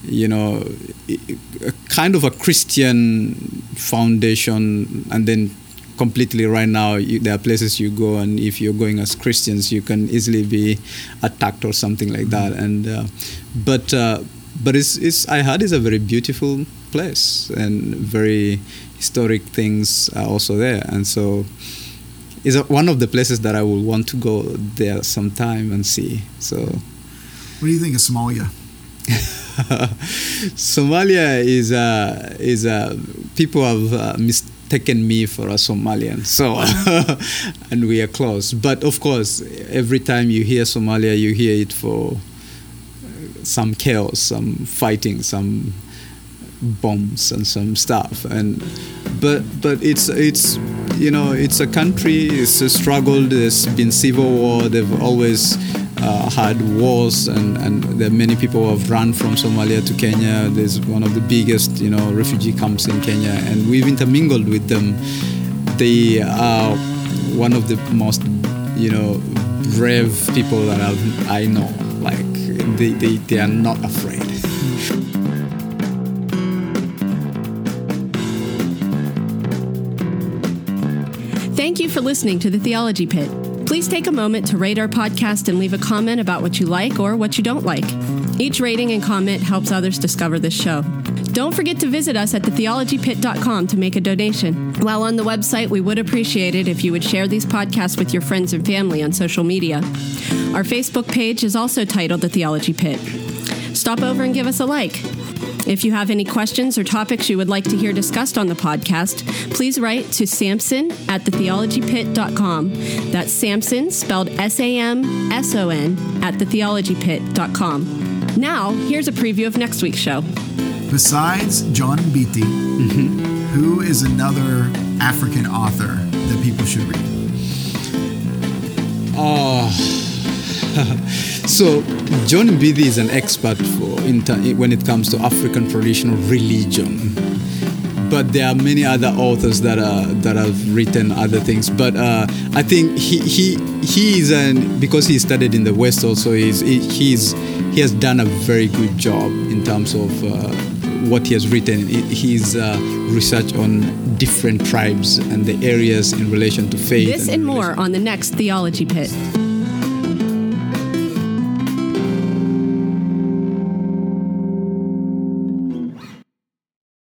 you 0.03 0.27
know, 0.27 0.65
a 1.09 1.71
kind 1.89 2.15
of 2.15 2.23
a 2.23 2.31
Christian 2.31 3.35
foundation, 3.75 5.05
and 5.11 5.27
then 5.27 5.55
completely 5.97 6.45
right 6.45 6.69
now 6.69 6.95
you, 6.95 7.19
there 7.19 7.35
are 7.35 7.37
places 7.37 7.79
you 7.79 7.89
go 7.89 8.17
and 8.17 8.39
if 8.39 8.61
you're 8.61 8.73
going 8.73 8.99
as 8.99 9.15
christians 9.15 9.71
you 9.71 9.81
can 9.81 10.09
easily 10.09 10.45
be 10.45 10.77
attacked 11.23 11.65
or 11.65 11.73
something 11.73 12.11
like 12.13 12.27
that 12.27 12.53
and 12.53 12.87
uh, 12.87 13.03
but 13.65 13.93
uh, 13.93 14.19
but 14.63 14.75
it's, 14.75 14.97
it's 14.97 15.27
i 15.27 15.41
heard 15.41 15.61
it's 15.61 15.71
a 15.73 15.79
very 15.79 15.99
beautiful 15.99 16.65
place 16.91 17.49
and 17.49 17.95
very 17.95 18.59
historic 18.95 19.41
things 19.43 20.09
are 20.15 20.27
also 20.27 20.55
there 20.55 20.81
and 20.89 21.05
so 21.05 21.45
is 22.47 22.57
one 22.69 22.87
of 22.87 22.99
the 22.99 23.07
places 23.07 23.41
that 23.41 23.55
I 23.55 23.61
would 23.61 23.83
want 23.83 24.07
to 24.09 24.17
go 24.17 24.43
there 24.43 25.03
sometime 25.03 25.71
and 25.71 25.85
see. 25.85 26.21
So, 26.39 26.57
What 26.57 27.61
do 27.61 27.67
you 27.67 27.79
think 27.79 27.95
of 27.95 28.01
Somalia? 28.01 28.47
Somalia 30.55 31.43
is 31.43 31.71
uh, 31.71 32.35
is 32.39 32.65
uh, 32.65 32.97
people 33.35 33.63
have 33.63 33.93
uh, 33.93 34.15
mistaken 34.67 35.07
me 35.07 35.25
for 35.25 35.47
a 35.47 35.53
Somalian, 35.53 36.25
so 36.25 36.57
and 37.71 37.87
we 37.87 38.01
are 38.01 38.07
close. 38.07 38.51
But 38.53 38.83
of 38.83 38.99
course, 38.99 39.41
every 39.69 39.99
time 39.99 40.29
you 40.29 40.43
hear 40.43 40.63
Somalia, 40.63 41.17
you 41.17 41.33
hear 41.33 41.61
it 41.61 41.71
for 41.71 42.13
uh, 42.13 43.43
some 43.43 43.73
chaos, 43.73 44.19
some 44.19 44.55
fighting, 44.65 45.23
some 45.23 45.73
bombs 46.59 47.31
and 47.31 47.45
some 47.45 47.75
stuff 47.75 48.25
and 48.25 48.63
but 49.21 49.43
but 49.61 49.77
it's 49.83 50.09
it's 50.09 50.57
you 50.97 51.11
know 51.11 51.31
it's 51.31 51.59
a 51.59 51.67
country 51.67 52.25
it's 52.25 52.61
a 52.61 52.67
struggle 52.67 53.21
there's 53.21 53.67
been 53.75 53.91
civil 53.91 54.27
war 54.27 54.63
they've 54.63 54.99
always 54.99 55.55
uh, 56.07 56.29
had 56.29 56.57
wars 56.79 57.27
and, 57.27 57.57
and 57.57 57.83
there 57.99 58.07
are 58.07 58.17
many 58.25 58.35
people 58.35 58.63
who 58.63 58.69
have 58.69 58.89
run 58.89 59.11
from 59.11 59.35
Somalia 59.35 59.85
to 59.85 59.93
Kenya. 59.93 60.47
There's 60.49 60.79
one 60.79 61.03
of 61.03 61.13
the 61.13 61.21
biggest 61.21 61.71
you 61.79 61.89
know 61.89 62.11
refugee 62.13 62.53
camps 62.53 62.87
in 62.87 63.01
Kenya. 63.01 63.35
And 63.49 63.69
we've 63.69 63.87
intermingled 63.87 64.47
with 64.47 64.67
them. 64.69 64.95
They 65.77 66.21
are 66.21 66.75
one 67.35 67.53
of 67.53 67.67
the 67.67 67.75
most 67.93 68.21
you 68.75 68.91
know 68.91 69.21
brave 69.75 70.11
people 70.33 70.65
that 70.67 70.79
I've, 70.79 71.29
I 71.29 71.45
know. 71.45 71.69
Like 71.99 72.33
they, 72.77 72.91
they, 72.91 73.17
they 73.17 73.39
are 73.39 73.47
not 73.47 73.77
afraid. 73.83 74.23
Thank 81.57 81.79
you 81.79 81.89
for 81.89 82.01
listening 82.01 82.39
to 82.39 82.49
the 82.49 82.59
Theology 82.59 83.07
Pit. 83.07 83.46
Please 83.77 83.87
take 83.87 84.07
a 84.07 84.11
moment 84.11 84.47
to 84.47 84.57
rate 84.57 84.79
our 84.79 84.87
podcast 84.87 85.49
and 85.49 85.59
leave 85.59 85.71
a 85.71 85.77
comment 85.77 86.19
about 86.19 86.41
what 86.41 86.59
you 86.59 86.65
like 86.65 86.99
or 86.99 87.15
what 87.15 87.37
you 87.37 87.43
don't 87.43 87.63
like. 87.63 87.85
Each 88.39 88.59
rating 88.59 88.91
and 88.91 89.03
comment 89.03 89.43
helps 89.43 89.71
others 89.71 89.99
discover 89.99 90.39
this 90.39 90.59
show. 90.59 90.81
Don't 91.33 91.53
forget 91.53 91.79
to 91.81 91.87
visit 91.87 92.17
us 92.17 92.33
at 92.33 92.41
thetheologypit.com 92.41 93.67
to 93.67 93.77
make 93.77 93.95
a 93.95 94.01
donation. 94.01 94.73
While 94.81 95.03
on 95.03 95.15
the 95.15 95.23
website, 95.23 95.69
we 95.69 95.79
would 95.79 95.99
appreciate 95.99 96.55
it 96.55 96.67
if 96.67 96.83
you 96.83 96.91
would 96.91 97.03
share 97.03 97.27
these 97.27 97.45
podcasts 97.45 97.99
with 97.99 98.13
your 98.13 98.23
friends 98.23 98.51
and 98.51 98.65
family 98.65 99.03
on 99.03 99.13
social 99.13 99.43
media. 99.43 99.75
Our 100.55 100.63
Facebook 100.63 101.07
page 101.07 101.43
is 101.43 101.55
also 101.55 101.85
titled 101.85 102.21
The 102.21 102.29
Theology 102.29 102.73
Pit. 102.73 102.99
Stop 103.77 104.01
over 104.01 104.23
and 104.23 104.33
give 104.33 104.47
us 104.47 104.59
a 104.59 104.65
like. 104.65 105.03
If 105.67 105.83
you 105.83 105.91
have 105.91 106.09
any 106.09 106.23
questions 106.23 106.77
or 106.77 106.85
topics 106.85 107.29
you 107.29 107.35
would 107.35 107.49
like 107.49 107.65
to 107.65 107.75
hear 107.75 107.91
discussed 107.91 108.37
on 108.37 108.47
the 108.47 108.53
podcast, 108.53 109.27
please 109.53 109.77
write 109.77 110.09
to 110.13 110.25
Samson 110.25 110.91
at 111.09 111.23
thetheologypit.com. 111.23 113.11
That's 113.11 113.33
Samson, 113.33 113.91
spelled 113.91 114.29
S 114.29 114.61
A 114.61 114.77
M 114.77 115.29
S 115.31 115.53
O 115.55 115.69
N, 115.69 115.97
at 116.23 116.35
thetheologypit.com. 116.35 118.37
Now, 118.37 118.71
here's 118.71 119.09
a 119.09 119.11
preview 119.11 119.45
of 119.45 119.57
next 119.57 119.81
week's 119.81 119.97
show. 119.97 120.21
Besides 120.89 121.63
John 121.73 121.97
Mbiti, 121.97 122.43
mm-hmm. 122.43 123.45
who 123.47 123.81
is 123.81 124.03
another 124.03 124.71
African 125.01 125.45
author 125.45 125.95
that 125.95 126.43
people 126.43 126.65
should 126.65 126.83
read? 126.83 127.03
Oh, 129.19 129.67
so 131.47 131.81
John 132.27 132.47
Mbiti 132.47 132.79
is 132.85 132.97
an 132.97 133.09
expert 133.09 133.57
for 133.57 133.99
in 134.01 134.23
ter- 134.23 134.37
when 134.55 134.71
it 134.71 134.85
comes 134.85 135.09
to 135.09 135.17
African 135.19 135.69
traditional 135.69 136.17
religion. 136.27 137.13
But 138.09 138.31
there 138.31 138.47
are 138.47 138.55
many 138.55 138.85
other 138.85 139.07
authors 139.07 139.61
that 139.61 139.79
are 139.79 140.05
that 140.23 140.35
have 140.35 140.75
written 140.75 141.11
other 141.11 141.39
things. 141.39 141.69
But 141.69 141.95
uh, 141.95 142.25
I 142.53 142.63
think 142.63 142.97
he 142.97 143.19
he 143.19 143.55
he 143.81 144.19
is 144.19 144.31
an 144.31 144.79
because 144.79 145.07
he 145.07 145.19
studied 145.19 145.53
in 145.53 145.63
the 145.63 145.73
West 145.73 146.03
also. 146.03 146.33
He's 146.33 146.59
he, 146.61 146.79
he's 146.79 147.31
he 147.73 147.81
has 147.81 147.91
done 147.91 148.19
a 148.19 148.25
very 148.25 148.67
good 148.67 148.97
job 148.97 149.31
in 149.49 149.63
terms 149.63 149.93
of 149.93 150.23
uh, 150.23 150.53
what 151.09 151.27
he 151.27 151.33
has 151.33 151.47
written. 151.47 151.87
His 151.87 152.55
uh, 152.55 152.77
research 153.09 153.53
on 153.55 154.15
different 154.17 154.65
tribes 154.65 155.17
and 155.17 155.45
the 155.45 155.65
areas 155.65 156.13
in 156.13 156.31
relation 156.31 156.69
to 156.69 156.77
faith. 156.77 157.07
This 157.07 157.27
and 157.27 157.41
in 157.41 157.43
more 157.43 157.77
on 157.77 157.91
the 157.91 157.99
next 157.99 158.35
Theology 158.35 158.85
Pit. 158.85 159.13